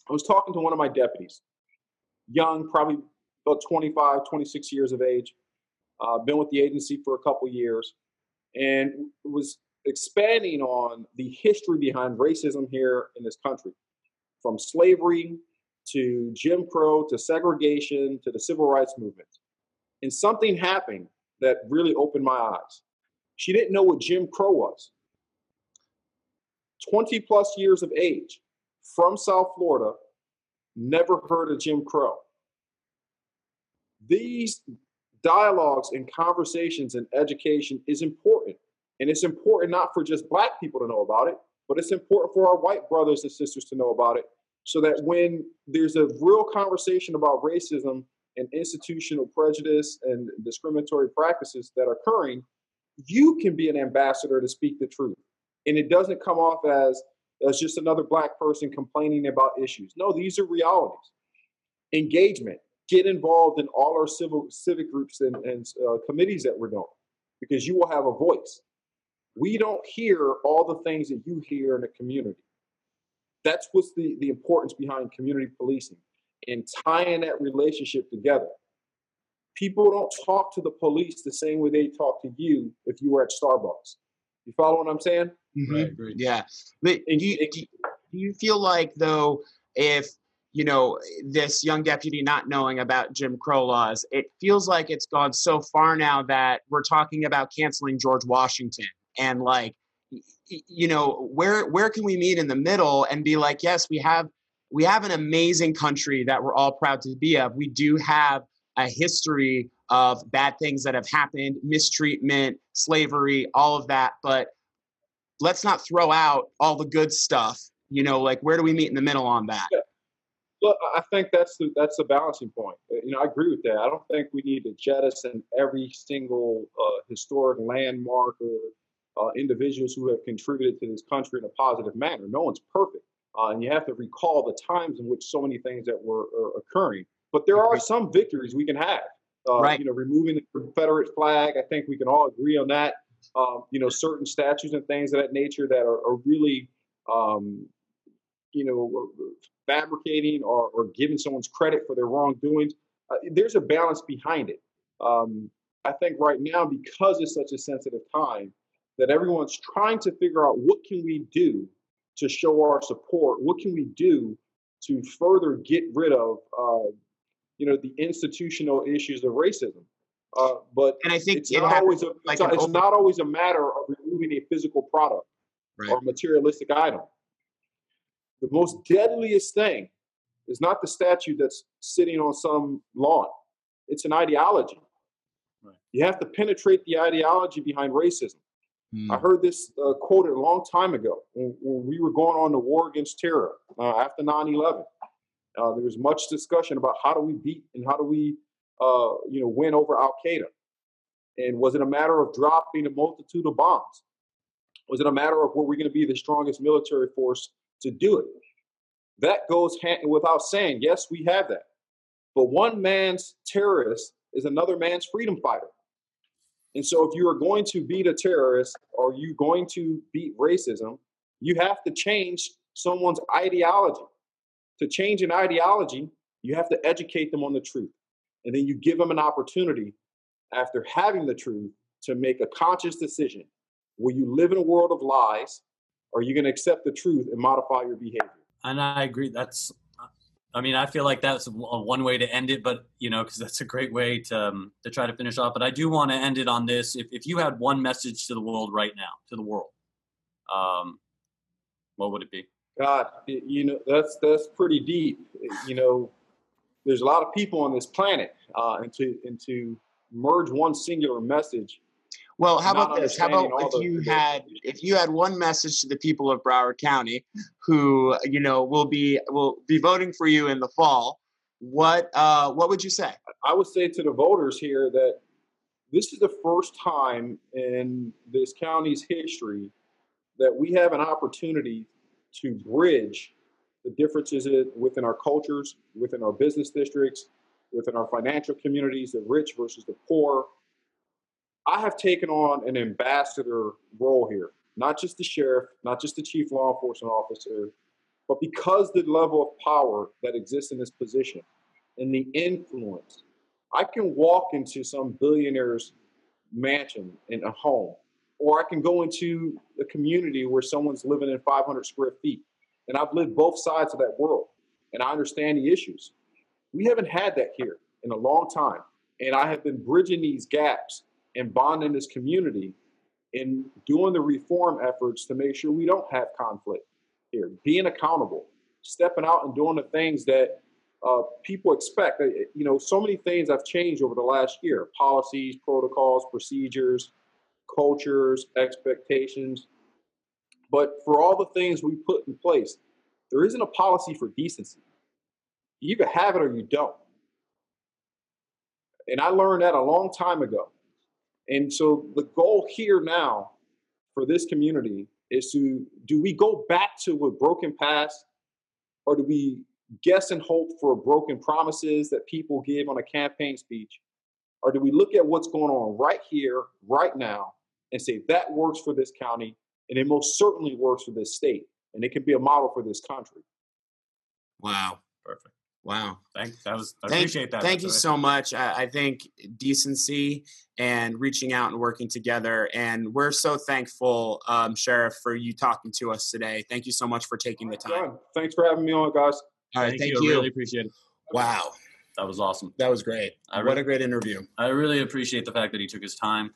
I 0.09 0.13
was 0.13 0.23
talking 0.23 0.55
to 0.55 0.61
one 0.61 0.73
of 0.73 0.79
my 0.79 0.89
deputies, 0.89 1.43
young, 2.29 2.71
probably 2.71 2.99
about 3.47 3.63
25, 3.69 4.21
26 4.29 4.73
years 4.73 4.93
of 4.93 5.03
age, 5.03 5.35
uh, 6.01 6.19
been 6.19 6.37
with 6.37 6.51
the 6.51 6.61
agency 6.61 7.01
for 7.05 7.15
a 7.15 7.19
couple 7.19 7.49
years 7.49 7.95
and 8.55 8.93
was 9.25 9.59
expanding 9.85 10.61
on 10.61 11.07
the 11.17 11.37
history 11.43 11.79
behind 11.79 12.19
racism 12.19 12.67
here 12.71 13.09
in 13.17 13.25
this 13.25 13.37
country 13.45 13.73
from 14.43 14.59
slavery 14.59 15.37
to 15.89 16.33
Jim 16.35 16.67
Crow 16.71 17.07
to 17.09 17.19
segregation 17.19 18.19
to 18.25 18.31
the 18.31 18.41
civil 18.41 18.69
rights 18.69 18.95
movement. 18.99 19.29
And 20.03 20.13
something 20.13 20.57
happened 20.57 21.07
that 21.41 21.59
really 21.69 21.95
opened 21.95 22.25
my 22.25 22.37
eyes. 22.37 22.83
She 23.37 23.53
didn't 23.53 23.73
know 23.73 23.83
what 23.83 24.01
Jim 24.01 24.27
Crow 24.33 24.51
was. 24.51 24.91
20 26.91 27.21
plus 27.21 27.55
years 27.57 27.83
of 27.83 27.93
age 27.93 28.41
from 28.95 29.17
South 29.17 29.53
Florida, 29.57 29.93
never 30.75 31.21
heard 31.29 31.51
of 31.51 31.61
Jim 31.61 31.85
Crow. 31.85 32.17
These 34.09 34.63
dialogues 35.23 35.91
and 35.93 36.11
conversations 36.13 36.95
and 36.95 37.07
education 37.15 37.81
is 37.87 38.03
important. 38.03 38.57
And 39.01 39.11
it's 39.11 39.25
important 39.25 39.71
not 39.71 39.91
for 39.93 40.05
just 40.05 40.29
black 40.29 40.61
people 40.61 40.81
to 40.81 40.87
know 40.87 41.03
about 41.03 41.29
it, 41.29 41.37
but 41.69 41.79
it's 41.79 41.93
important 41.93 42.33
for 42.33 42.49
our 42.49 42.57
white 42.57 42.89
brothers 42.89 43.23
and 43.25 43.33
sisters 43.33 43.65
to 43.65 43.77
know 43.77 43.91
about 43.91 44.17
it 44.17 44.25
so 44.65 44.81
that 44.81 45.01
when 45.05 45.45
there's 45.67 45.97
a 45.97 46.09
real 46.21 46.45
conversation 46.45 47.15
about 47.15 47.43
racism 47.43 48.05
and 48.37 48.49
institutional 48.53 49.27
prejudice 49.27 49.99
and 50.03 50.29
discriminatory 50.45 51.09
practices 51.17 51.73
that 51.77 51.85
are 51.85 51.97
occurring, 52.01 52.43
you 53.07 53.37
can 53.41 53.55
be 53.55 53.69
an 53.69 53.77
ambassador 53.77 54.41
to 54.41 54.49
speak 54.49 54.79
the 54.79 54.87
truth. 54.87 55.17
And 55.67 55.77
it 55.77 55.89
doesn't 55.89 56.23
come 56.23 56.39
off 56.39 56.65
as, 56.65 57.03
as 57.49 57.59
just 57.59 57.79
another 57.79 58.03
black 58.03 58.39
person 58.39 58.71
complaining 58.71 59.27
about 59.27 59.51
issues. 59.63 59.93
No, 59.97 60.13
these 60.13 60.39
are 60.39 60.47
realities. 60.47 61.11
Engagement, 61.93 62.59
get 62.89 63.07
involved 63.07 63.61
in 63.61 63.67
all 63.69 63.97
our 63.99 64.07
civil 64.07 64.47
civic 64.51 64.93
groups 64.93 65.21
and, 65.21 65.37
and 65.45 65.67
uh, 65.89 65.97
committees 66.09 66.43
that 66.45 66.57
we're 66.57 66.71
doing 66.71 66.85
because 67.41 67.67
you 67.67 67.77
will 67.77 67.89
have 67.89 68.07
a 68.07 68.13
voice. 68.13 68.61
We 69.35 69.59
don't 69.59 69.85
hear 69.85 70.35
all 70.45 70.65
the 70.67 70.83
things 70.89 71.09
that 71.09 71.23
you 71.27 71.43
hear 71.47 71.75
in 71.77 71.83
the 71.83 71.89
community. 71.89 72.37
That's 73.45 73.69
what's 73.73 73.93
the, 73.95 74.17
the 74.21 74.29
importance 74.29 74.73
behind 74.73 75.13
community 75.13 75.49
policing 75.59 75.99
and 76.49 76.67
tying 76.85 77.21
that 77.21 77.41
relationship 77.41 78.11
together. 78.11 78.49
People 79.57 79.91
don't 79.91 80.13
talk 80.25 80.55
to 80.55 80.63
the 80.63 80.71
police 80.71 81.23
the 81.23 81.33
same 81.33 81.61
way 81.61 81.71
they 81.71 81.89
talk 81.97 82.21
to 82.23 82.31
you 82.37 82.73
if 82.87 83.01
you 83.01 83.11
were 83.11 83.23
at 83.23 83.31
Starbucks. 83.43 83.97
You 84.47 84.55
follow 84.57 84.79
what 84.79 84.91
I'm 84.91 85.01
saying? 85.01 85.31
Mm-hmm. 85.59 86.03
Right, 86.03 86.15
yeah. 86.17 86.43
But 86.83 87.01
do 87.07 87.27
you, 87.27 87.49
do 87.53 87.67
you 88.13 88.33
feel 88.35 88.59
like, 88.59 88.95
though, 88.95 89.43
if 89.75 90.07
you 90.57 90.65
know, 90.65 90.99
this 91.23 91.63
young 91.63 91.83
deputy 91.83 92.23
not 92.23 92.49
knowing 92.49 92.79
about 92.79 93.13
Jim 93.13 93.37
Crow 93.39 93.67
laws. 93.67 94.07
It 94.11 94.25
feels 94.41 94.67
like 94.67 94.89
it's 94.89 95.05
gone 95.05 95.35
so 95.35 95.61
far 95.61 95.97
now 95.97 96.23
that 96.23 96.63
we're 96.71 96.83
talking 96.83 97.27
about 97.27 97.53
canceling 97.55 97.99
George 97.99 98.25
Washington 98.25 98.87
and 99.19 99.43
like, 99.43 99.75
you 100.49 100.89
know, 100.89 101.29
where 101.35 101.67
where 101.67 101.91
can 101.91 102.05
we 102.05 102.17
meet 102.17 102.39
in 102.39 102.49
the 102.49 102.57
middle 102.57 103.05
and 103.11 103.23
be 103.23 103.37
like, 103.37 103.63
yes, 103.63 103.87
we 103.91 103.99
have 103.99 104.29
we 104.71 104.83
have 104.83 105.05
an 105.05 105.11
amazing 105.11 105.75
country 105.75 106.25
that 106.25 106.43
we're 106.43 106.55
all 106.55 106.73
proud 106.73 107.03
to 107.03 107.15
be 107.17 107.37
of. 107.37 107.55
We 107.55 107.69
do 107.69 107.99
have 107.99 108.41
a 108.79 108.89
history 108.89 109.69
of 109.91 110.29
bad 110.31 110.55
things 110.61 110.83
that 110.85 110.95
have 110.95 111.09
happened, 111.09 111.57
mistreatment, 111.63 112.59
slavery, 112.73 113.47
all 113.55 113.77
of 113.77 113.87
that, 113.89 114.13
but 114.23 114.49
let's 115.41 115.65
not 115.65 115.85
throw 115.87 116.13
out 116.13 116.51
all 116.61 116.77
the 116.77 116.85
good 116.85 117.13
stuff. 117.13 117.61
You 117.91 118.03
know, 118.03 118.21
like 118.21 118.41
where 118.41 118.57
do 118.57 118.63
we 118.63 118.73
meet 118.73 118.89
in 118.89 118.95
the 118.95 119.03
middle 119.03 119.27
on 119.27 119.47
that? 119.47 119.69
Yeah. 119.71 119.81
Well, 120.63 120.75
I 120.97 121.03
think 121.13 121.29
that's 121.33 121.57
the 121.59 121.71
that's 121.77 121.97
the 121.97 122.05
balancing 122.05 122.51
point. 122.59 122.77
Uh, 122.91 122.97
you 123.05 123.13
know, 123.13 123.21
I 123.21 123.27
agree 123.27 123.51
with 123.51 123.63
that. 123.65 123.79
I 123.79 123.89
don't 123.89 124.03
think 124.11 124.29
we 124.33 124.43
need 124.43 124.65
to 124.65 124.75
jettison 124.79 125.43
every 125.59 125.91
single 125.93 126.65
uh, 126.81 127.03
historic 127.09 127.59
landmark 127.61 128.37
or 128.41 128.59
uh, 129.23 129.31
individuals 129.37 129.95
who 129.95 130.09
have 130.11 130.19
contributed 130.25 130.81
to 130.81 130.91
this 130.91 131.03
country 131.09 131.39
in 131.39 131.45
a 131.45 131.51
positive 131.51 131.95
manner. 131.95 132.25
No 132.29 132.43
one's 132.43 132.61
perfect, 132.73 133.05
uh, 133.39 133.49
and 133.49 133.63
you 133.63 133.71
have 133.71 133.87
to 133.87 133.95
recall 133.95 134.43
the 134.43 134.59
times 134.67 134.99
in 134.99 135.07
which 135.07 135.25
so 135.25 135.43
many 135.43 135.59
things 135.59 135.87
that 135.87 136.03
were 136.03 136.25
occurring. 136.57 137.05
But 137.33 137.45
there 137.47 137.63
are 137.63 137.79
some 137.79 138.11
victories 138.13 138.55
we 138.55 138.65
can 138.65 138.77
have. 138.77 139.03
Uh, 139.49 139.61
right. 139.61 139.79
You 139.79 139.87
know, 139.87 139.93
removing 139.93 140.37
the 140.37 140.61
Confederate 140.61 141.15
flag. 141.15 141.55
I 141.59 141.63
think 141.69 141.87
we 141.89 141.97
can 141.97 142.09
all 142.09 142.27
agree 142.27 142.57
on 142.57 142.69
that. 142.69 142.95
Um, 143.35 143.65
you 143.71 143.81
know, 143.81 143.89
certain 143.89 144.27
statues 144.27 144.73
and 144.73 144.87
things 144.87 145.13
of 145.13 145.21
that 145.21 145.33
nature 145.33 145.67
that 145.69 145.81
are, 145.81 145.99
are 146.07 146.17
really 146.25 146.69
um, 147.13 147.67
you 148.53 148.65
know, 148.65 149.09
fabricating 149.67 150.43
or, 150.43 150.71
or 150.73 150.87
giving 150.95 151.19
someone's 151.19 151.49
credit 151.49 151.83
for 151.87 151.95
their 151.95 152.07
wrongdoings. 152.07 152.73
Uh, 153.11 153.17
there's 153.33 153.55
a 153.55 153.61
balance 153.61 154.03
behind 154.07 154.51
it. 154.51 154.63
Um, 155.01 155.51
I 155.85 155.93
think 155.93 156.17
right 156.19 156.39
now, 156.41 156.65
because 156.65 157.21
it's 157.21 157.35
such 157.35 157.53
a 157.55 157.59
sensitive 157.59 158.01
time, 158.15 158.53
that 158.99 159.11
everyone's 159.11 159.59
trying 159.75 159.99
to 160.01 160.13
figure 160.13 160.49
out 160.49 160.59
what 160.59 160.79
can 160.89 161.05
we 161.05 161.27
do 161.31 161.69
to 162.17 162.29
show 162.29 162.63
our 162.63 162.81
support. 162.81 163.43
What 163.43 163.59
can 163.59 163.75
we 163.75 163.85
do 163.95 164.37
to 164.85 165.03
further 165.19 165.57
get 165.57 165.85
rid 165.95 166.13
of, 166.13 166.39
uh, 166.59 166.91
you 167.59 167.67
know, 167.67 167.77
the 167.77 167.95
institutional 167.99 168.85
issues 168.87 169.25
of 169.25 169.33
racism. 169.33 169.83
Uh, 170.37 170.55
but 170.75 170.97
and 171.05 171.13
I 171.13 171.19
think 171.19 171.39
it's, 171.39 171.51
it 171.51 171.61
not, 171.61 171.77
always 171.77 172.03
a, 172.03 172.11
like 172.25 172.41
it's, 172.41 172.55
it's 172.55 172.69
not 172.69 172.93
always 172.93 173.19
a 173.21 173.25
matter 173.25 173.69
of 173.69 173.85
removing 173.89 174.33
a 174.33 174.41
physical 174.51 174.83
product 174.83 175.27
right. 175.79 175.91
or 175.91 176.01
materialistic 176.03 176.71
item 176.71 177.01
the 178.43 178.49
most 178.51 178.85
deadliest 178.89 179.55
thing 179.55 179.89
is 180.49 180.61
not 180.61 180.81
the 180.81 180.87
statue 180.87 181.37
that's 181.37 181.65
sitting 181.81 182.21
on 182.21 182.35
some 182.35 182.83
lawn. 182.95 183.27
It's 183.89 184.05
an 184.05 184.13
ideology. 184.13 184.81
Right. 185.63 185.75
You 185.93 186.05
have 186.05 186.19
to 186.21 186.27
penetrate 186.27 186.85
the 186.85 186.99
ideology 186.99 187.61
behind 187.61 187.93
racism. 187.93 188.37
Mm. 188.95 189.11
I 189.11 189.19
heard 189.19 189.43
this 189.43 189.73
uh, 189.85 189.95
quoted 189.95 190.33
a 190.33 190.39
long 190.39 190.65
time 190.71 190.95
ago 190.95 191.23
when, 191.33 191.57
when, 191.61 191.87
we 191.87 191.99
were 191.99 192.13
going 192.13 192.39
on 192.39 192.53
the 192.53 192.59
war 192.59 192.89
against 192.89 193.19
terror 193.19 193.55
uh, 193.79 193.99
after 193.99 194.23
9 194.23 194.55
11. 194.55 194.85
Uh, 195.57 195.73
there 195.73 195.83
was 195.83 195.99
much 195.99 196.23
discussion 196.31 196.77
about 196.77 196.97
how 197.03 197.15
do 197.15 197.21
we 197.21 197.35
beat 197.35 197.65
and 197.75 197.85
how 197.87 197.97
do 197.97 198.05
we, 198.05 198.37
uh, 198.81 199.15
you 199.31 199.41
know, 199.41 199.49
win 199.49 199.75
over 199.75 199.99
Al 199.99 200.15
Qaeda. 200.25 200.45
And 201.39 201.59
was 201.59 201.75
it 201.75 201.83
a 201.83 201.87
matter 201.87 202.21
of 202.21 202.35
dropping 202.35 202.87
a 202.87 202.91
multitude 202.91 203.47
of 203.47 203.57
bombs? 203.57 204.03
Was 204.89 205.01
it 205.01 205.07
a 205.07 205.13
matter 205.13 205.43
of 205.43 205.51
were 205.55 205.65
we 205.65 205.77
going 205.77 205.89
to 205.89 205.93
be 205.93 206.07
the 206.07 206.17
strongest 206.17 206.61
military 206.61 207.09
force 207.15 207.51
to 207.83 207.91
do 207.91 208.19
it. 208.19 208.27
That 209.19 209.41
goes 209.49 209.77
hand, 209.83 210.01
without 210.07 210.43
saying. 210.43 210.79
Yes, 210.83 211.07
we 211.11 211.25
have 211.29 211.49
that. 211.49 211.63
But 212.35 212.51
one 212.51 212.83
man's 212.83 213.35
terrorist 213.47 214.13
is 214.35 214.45
another 214.45 214.77
man's 214.77 215.07
freedom 215.11 215.39
fighter. 215.43 215.69
And 216.75 216.85
so 216.85 217.09
if 217.09 217.15
you 217.15 217.27
are 217.29 217.39
going 217.39 217.65
to 217.73 217.81
beat 217.81 218.07
a 218.07 218.15
terrorist 218.15 218.77
or 218.93 219.15
you 219.15 219.35
going 219.39 219.67
to 219.73 220.01
beat 220.13 220.37
racism, 220.39 220.99
you 221.41 221.55
have 221.59 221.83
to 221.85 221.93
change 221.93 222.51
someone's 222.75 223.21
ideology. 223.35 224.03
To 224.81 224.89
change 224.89 225.23
an 225.23 225.33
ideology, 225.33 226.09
you 226.43 226.55
have 226.55 226.69
to 226.69 226.79
educate 226.85 227.31
them 227.31 227.43
on 227.45 227.53
the 227.53 227.61
truth. 227.61 227.91
And 228.45 228.55
then 228.55 228.67
you 228.67 228.75
give 228.75 228.99
them 228.99 229.11
an 229.11 229.19
opportunity 229.19 229.95
after 230.55 230.85
having 230.93 231.27
the 231.27 231.35
truth 231.35 231.71
to 232.03 232.15
make 232.15 232.41
a 232.41 232.47
conscious 232.47 232.97
decision. 232.97 233.45
Will 233.99 234.15
you 234.15 234.35
live 234.35 234.53
in 234.53 234.59
a 234.59 234.63
world 234.63 234.93
of 234.93 235.03
lies? 235.03 235.63
Or 236.13 236.21
are 236.21 236.23
you 236.23 236.35
going 236.35 236.45
to 236.45 236.51
accept 236.51 236.85
the 236.85 236.93
truth 236.93 237.27
and 237.31 237.39
modify 237.39 237.83
your 237.83 237.97
behavior? 237.97 238.31
And 238.65 238.81
I 238.81 239.03
agree. 239.03 239.29
That's, 239.29 239.73
I 240.55 240.61
mean, 240.61 240.75
I 240.75 240.87
feel 240.87 241.05
like 241.05 241.21
that's 241.21 241.47
one 241.47 242.05
way 242.05 242.17
to 242.19 242.27
end 242.33 242.51
it, 242.51 242.63
but 242.63 242.87
you 242.99 243.11
know, 243.11 243.25
because 243.25 243.39
that's 243.39 243.61
a 243.61 243.65
great 243.65 243.93
way 243.93 244.21
to 244.21 244.39
um, 244.39 244.73
to 244.85 244.91
try 244.91 245.07
to 245.07 245.15
finish 245.15 245.37
off. 245.37 245.53
But 245.53 245.63
I 245.63 245.71
do 245.71 245.91
want 245.91 246.11
to 246.11 246.17
end 246.17 246.39
it 246.39 246.49
on 246.49 246.65
this. 246.65 246.97
If 246.97 247.07
if 247.11 247.27
you 247.27 247.39
had 247.39 247.59
one 247.59 247.83
message 247.83 248.27
to 248.29 248.35
the 248.35 248.41
world 248.41 248.73
right 248.73 248.93
now, 248.97 249.11
to 249.31 249.37
the 249.37 249.43
world, 249.43 249.71
um, 250.55 250.99
what 251.97 252.13
would 252.13 252.23
it 252.23 252.31
be? 252.31 252.47
God, 252.79 253.07
you 253.27 253.65
know, 253.65 253.79
that's 253.87 254.19
that's 254.21 254.49
pretty 254.55 254.81
deep. 254.81 255.21
You 255.67 255.75
know, 255.75 256.11
there's 256.85 257.01
a 257.01 257.05
lot 257.05 257.23
of 257.23 257.33
people 257.33 257.63
on 257.63 257.75
this 257.75 257.87
planet, 257.87 258.35
uh, 258.55 258.79
and 258.83 258.93
to 258.95 259.17
and 259.25 259.41
to 259.47 259.77
merge 260.13 260.51
one 260.51 260.75
singular 260.75 261.21
message 261.21 261.81
well, 262.39 262.61
how 262.61 262.73
about 262.73 262.97
this? 262.97 263.17
How 263.17 263.29
about 263.29 263.51
if 263.73 263.83
you 263.83 264.01
had 264.01 264.45
if 264.63 264.83
you 264.83 264.95
had 264.95 265.09
one 265.09 265.39
message 265.39 265.81
to 265.81 265.89
the 265.89 265.97
people 265.97 266.31
of 266.31 266.43
Broward 266.43 266.79
County, 266.79 267.25
who 267.61 268.15
you 268.25 268.41
know 268.41 268.63
will 268.63 268.85
be 268.85 269.19
will 269.29 269.57
be 269.67 269.79
voting 269.79 270.13
for 270.13 270.27
you 270.27 270.49
in 270.49 270.61
the 270.61 270.69
fall? 270.69 271.21
What 271.61 272.11
uh, 272.13 272.53
what 272.53 272.69
would 272.69 272.85
you 272.85 272.91
say? 272.91 273.13
I 273.45 273.55
would 273.55 273.67
say 273.67 273.89
to 273.89 274.03
the 274.03 274.13
voters 274.13 274.59
here 274.59 274.91
that 274.91 275.21
this 275.93 276.13
is 276.13 276.19
the 276.19 276.31
first 276.43 276.75
time 276.83 277.39
in 277.55 278.13
this 278.31 278.53
county's 278.61 279.07
history 279.09 279.71
that 280.39 280.55
we 280.55 280.73
have 280.73 280.93
an 280.93 281.01
opportunity 281.01 281.87
to 282.43 282.55
bridge 282.55 283.35
the 283.85 283.91
differences 283.93 284.49
within 284.77 285.05
our 285.05 285.15
cultures, 285.15 285.77
within 285.99 286.23
our 286.23 286.33
business 286.33 286.71
districts, 286.71 287.27
within 287.73 287.97
our 287.97 288.09
financial 288.09 288.55
communities, 288.55 289.13
the 289.13 289.25
rich 289.27 289.53
versus 289.57 289.85
the 289.85 289.95
poor, 290.09 290.47
I 291.67 291.81
have 291.81 291.97
taken 291.97 292.31
on 292.31 292.69
an 292.69 292.77
ambassador 292.77 293.73
role 293.99 294.29
here, 294.31 294.51
not 294.77 295.01
just 295.01 295.17
the 295.17 295.25
sheriff, 295.25 295.67
not 295.85 296.01
just 296.01 296.17
the 296.17 296.23
chief 296.23 296.53
law 296.53 296.75
enforcement 296.75 297.13
officer, 297.13 297.71
but 298.29 298.41
because 298.41 298.93
the 298.93 299.03
level 299.03 299.43
of 299.43 299.49
power 299.65 300.11
that 300.23 300.35
exists 300.35 300.73
in 300.73 300.79
this 300.79 300.91
position 300.91 301.43
and 301.99 302.15
the 302.15 302.27
influence, 302.35 303.25
I 303.75 303.85
can 303.85 304.15
walk 304.15 304.49
into 304.53 304.85
some 304.85 305.17
billionaire's 305.21 305.93
mansion 306.53 307.13
in 307.29 307.43
a 307.45 307.51
home, 307.51 307.95
or 308.39 308.61
I 308.61 308.65
can 308.69 308.81
go 308.81 309.03
into 309.03 309.61
a 309.81 309.85
community 309.85 310.45
where 310.47 310.63
someone's 310.63 311.05
living 311.05 311.31
in 311.31 311.39
500 311.41 311.87
square 311.87 312.13
feet. 312.23 312.41
And 312.89 312.97
I've 312.97 313.13
lived 313.13 313.35
both 313.35 313.59
sides 313.59 313.93
of 313.93 314.01
that 314.01 314.15
world, 314.19 314.47
and 314.93 315.03
I 315.03 315.11
understand 315.11 315.59
the 315.59 315.73
issues. 315.73 316.13
We 316.73 316.85
haven't 316.85 317.09
had 317.09 317.35
that 317.37 317.53
here 317.57 317.79
in 318.03 318.13
a 318.13 318.17
long 318.17 318.49
time. 318.55 318.81
And 319.21 319.35
I 319.35 319.49
have 319.49 319.65
been 319.65 319.83
bridging 319.83 320.21
these 320.21 320.47
gaps 320.47 321.03
and 321.35 321.53
bonding 321.53 321.93
this 321.93 322.07
community 322.07 322.75
and 323.35 323.65
doing 323.87 324.13
the 324.13 324.21
reform 324.21 324.79
efforts 324.87 325.27
to 325.27 325.35
make 325.35 325.57
sure 325.57 325.73
we 325.73 325.87
don't 325.87 326.11
have 326.13 326.29
conflict 326.39 326.85
here, 327.31 327.51
being 327.65 327.87
accountable, 327.87 328.47
stepping 328.83 329.25
out 329.25 329.45
and 329.45 329.55
doing 329.55 329.77
the 329.77 329.83
things 329.83 330.25
that 330.27 330.61
uh, 331.07 331.23
people 331.43 331.73
expect. 331.73 332.21
You 332.21 332.65
know, 332.65 332.79
so 332.79 333.01
many 333.01 333.17
things 333.17 333.51
have 333.51 333.65
changed 333.65 334.03
over 334.03 334.15
the 334.15 334.23
last 334.23 334.59
year 334.63 334.89
policies, 334.97 335.57
protocols, 335.57 336.27
procedures, 336.31 337.13
cultures, 337.75 338.47
expectations. 338.57 339.69
But 340.71 340.95
for 341.05 341.21
all 341.21 341.37
the 341.37 341.47
things 341.55 341.83
we 341.83 341.97
put 341.97 342.27
in 342.27 342.37
place, 342.37 342.77
there 343.31 343.45
isn't 343.45 343.61
a 343.61 343.67
policy 343.67 344.15
for 344.15 344.29
decency. 344.37 344.81
You 345.81 345.93
either 345.93 346.11
have 346.13 346.37
it 346.37 346.43
or 346.43 346.55
you 346.55 346.63
don't. 346.63 346.95
And 349.09 349.21
I 349.21 349.29
learned 349.29 349.63
that 349.63 349.75
a 349.75 349.81
long 349.81 350.13
time 350.17 350.43
ago. 350.43 350.71
And 351.49 351.73
so 351.73 352.07
the 352.17 352.29
goal 352.35 352.67
here 352.69 353.01
now 353.01 353.53
for 354.15 354.27
this 354.27 354.47
community 354.47 355.07
is 355.31 355.51
to 355.53 355.85
do 356.07 356.21
we 356.21 356.33
go 356.33 356.65
back 356.69 356.91
to 357.05 357.27
a 357.27 357.31
broken 357.31 357.75
past 357.81 358.27
or 359.05 359.17
do 359.17 359.23
we 359.23 359.61
guess 360.03 360.33
and 360.33 360.43
hope 360.43 360.69
for 360.81 360.97
broken 360.97 361.39
promises 361.39 362.11
that 362.11 362.27
people 362.27 362.63
give 362.63 362.89
on 362.89 362.99
a 362.99 363.03
campaign 363.03 363.57
speech? 363.57 364.01
Or 364.63 364.73
do 364.73 364.81
we 364.81 364.91
look 364.91 365.15
at 365.15 365.25
what's 365.25 365.47
going 365.49 365.71
on 365.71 365.97
right 365.97 366.21
here, 366.29 366.65
right 366.89 367.15
now, 367.15 367.53
and 367.93 368.01
say 368.01 368.21
that 368.29 368.51
works 368.53 368.81
for 368.85 368.95
this 368.95 369.13
county 369.21 369.57
and 369.89 369.99
it 369.99 370.07
most 370.07 370.39
certainly 370.39 370.77
works 370.77 371.05
for 371.05 371.13
this 371.13 371.37
state 371.37 371.65
and 371.95 372.05
it 372.05 372.13
can 372.13 372.23
be 372.23 372.33
a 372.33 372.39
model 372.39 372.71
for 372.73 372.83
this 372.83 373.01
country? 373.01 373.43
Wow. 374.61 374.99
Perfect. 375.25 375.55
Wow. 375.85 376.19
Thank 376.35 376.55
that 376.65 376.77
was 376.77 376.97
I 377.03 377.09
thank, 377.09 377.21
appreciate 377.21 377.51
that. 377.53 377.63
Thank 377.63 377.83
you 377.83 377.91
so 377.91 378.17
much. 378.17 378.53
I, 378.53 378.73
I, 378.73 378.87
think 378.89 379.21
decency 379.57 380.45
and 380.79 381.19
reaching 381.21 381.53
out 381.53 381.71
and 381.71 381.79
working 381.79 382.09
together. 382.09 382.69
And 382.75 383.15
we're 383.15 383.31
so 383.31 383.57
thankful, 383.57 384.43
um, 384.49 384.75
Sheriff, 384.75 385.15
for 385.23 385.37
you 385.37 385.53
talking 385.53 385.93
to 385.99 386.11
us 386.11 386.29
today. 386.29 386.65
Thank 386.69 386.87
you 386.87 386.93
so 386.93 387.07
much 387.07 387.27
for 387.27 387.37
taking 387.39 387.71
the 387.71 387.77
time. 387.77 388.19
Thanks 388.35 388.57
for 388.57 388.65
having 388.65 388.85
me 388.85 388.93
on, 388.93 389.13
guys. 389.13 389.41
All 389.77 389.83
right, 389.83 389.91
thank, 389.91 390.01
thank 390.01 390.15
you. 390.15 390.23
you. 390.23 390.31
I 390.33 390.35
really 390.35 390.49
appreciate 390.49 390.87
it. 390.87 390.93
Wow. 391.33 391.71
That 392.17 392.27
was 392.27 392.41
awesome. 392.41 392.75
That 392.79 392.91
was 392.91 393.03
great. 393.03 393.35
I 393.51 393.63
what 393.63 393.79
a 393.79 393.85
great 393.85 394.01
interview. 394.01 394.43
I 394.59 394.69
really 394.69 395.01
appreciate 395.03 395.45
the 395.45 395.53
fact 395.53 395.71
that 395.73 395.81
he 395.81 395.87
took 395.87 396.03
his 396.03 396.17
time. 396.17 396.51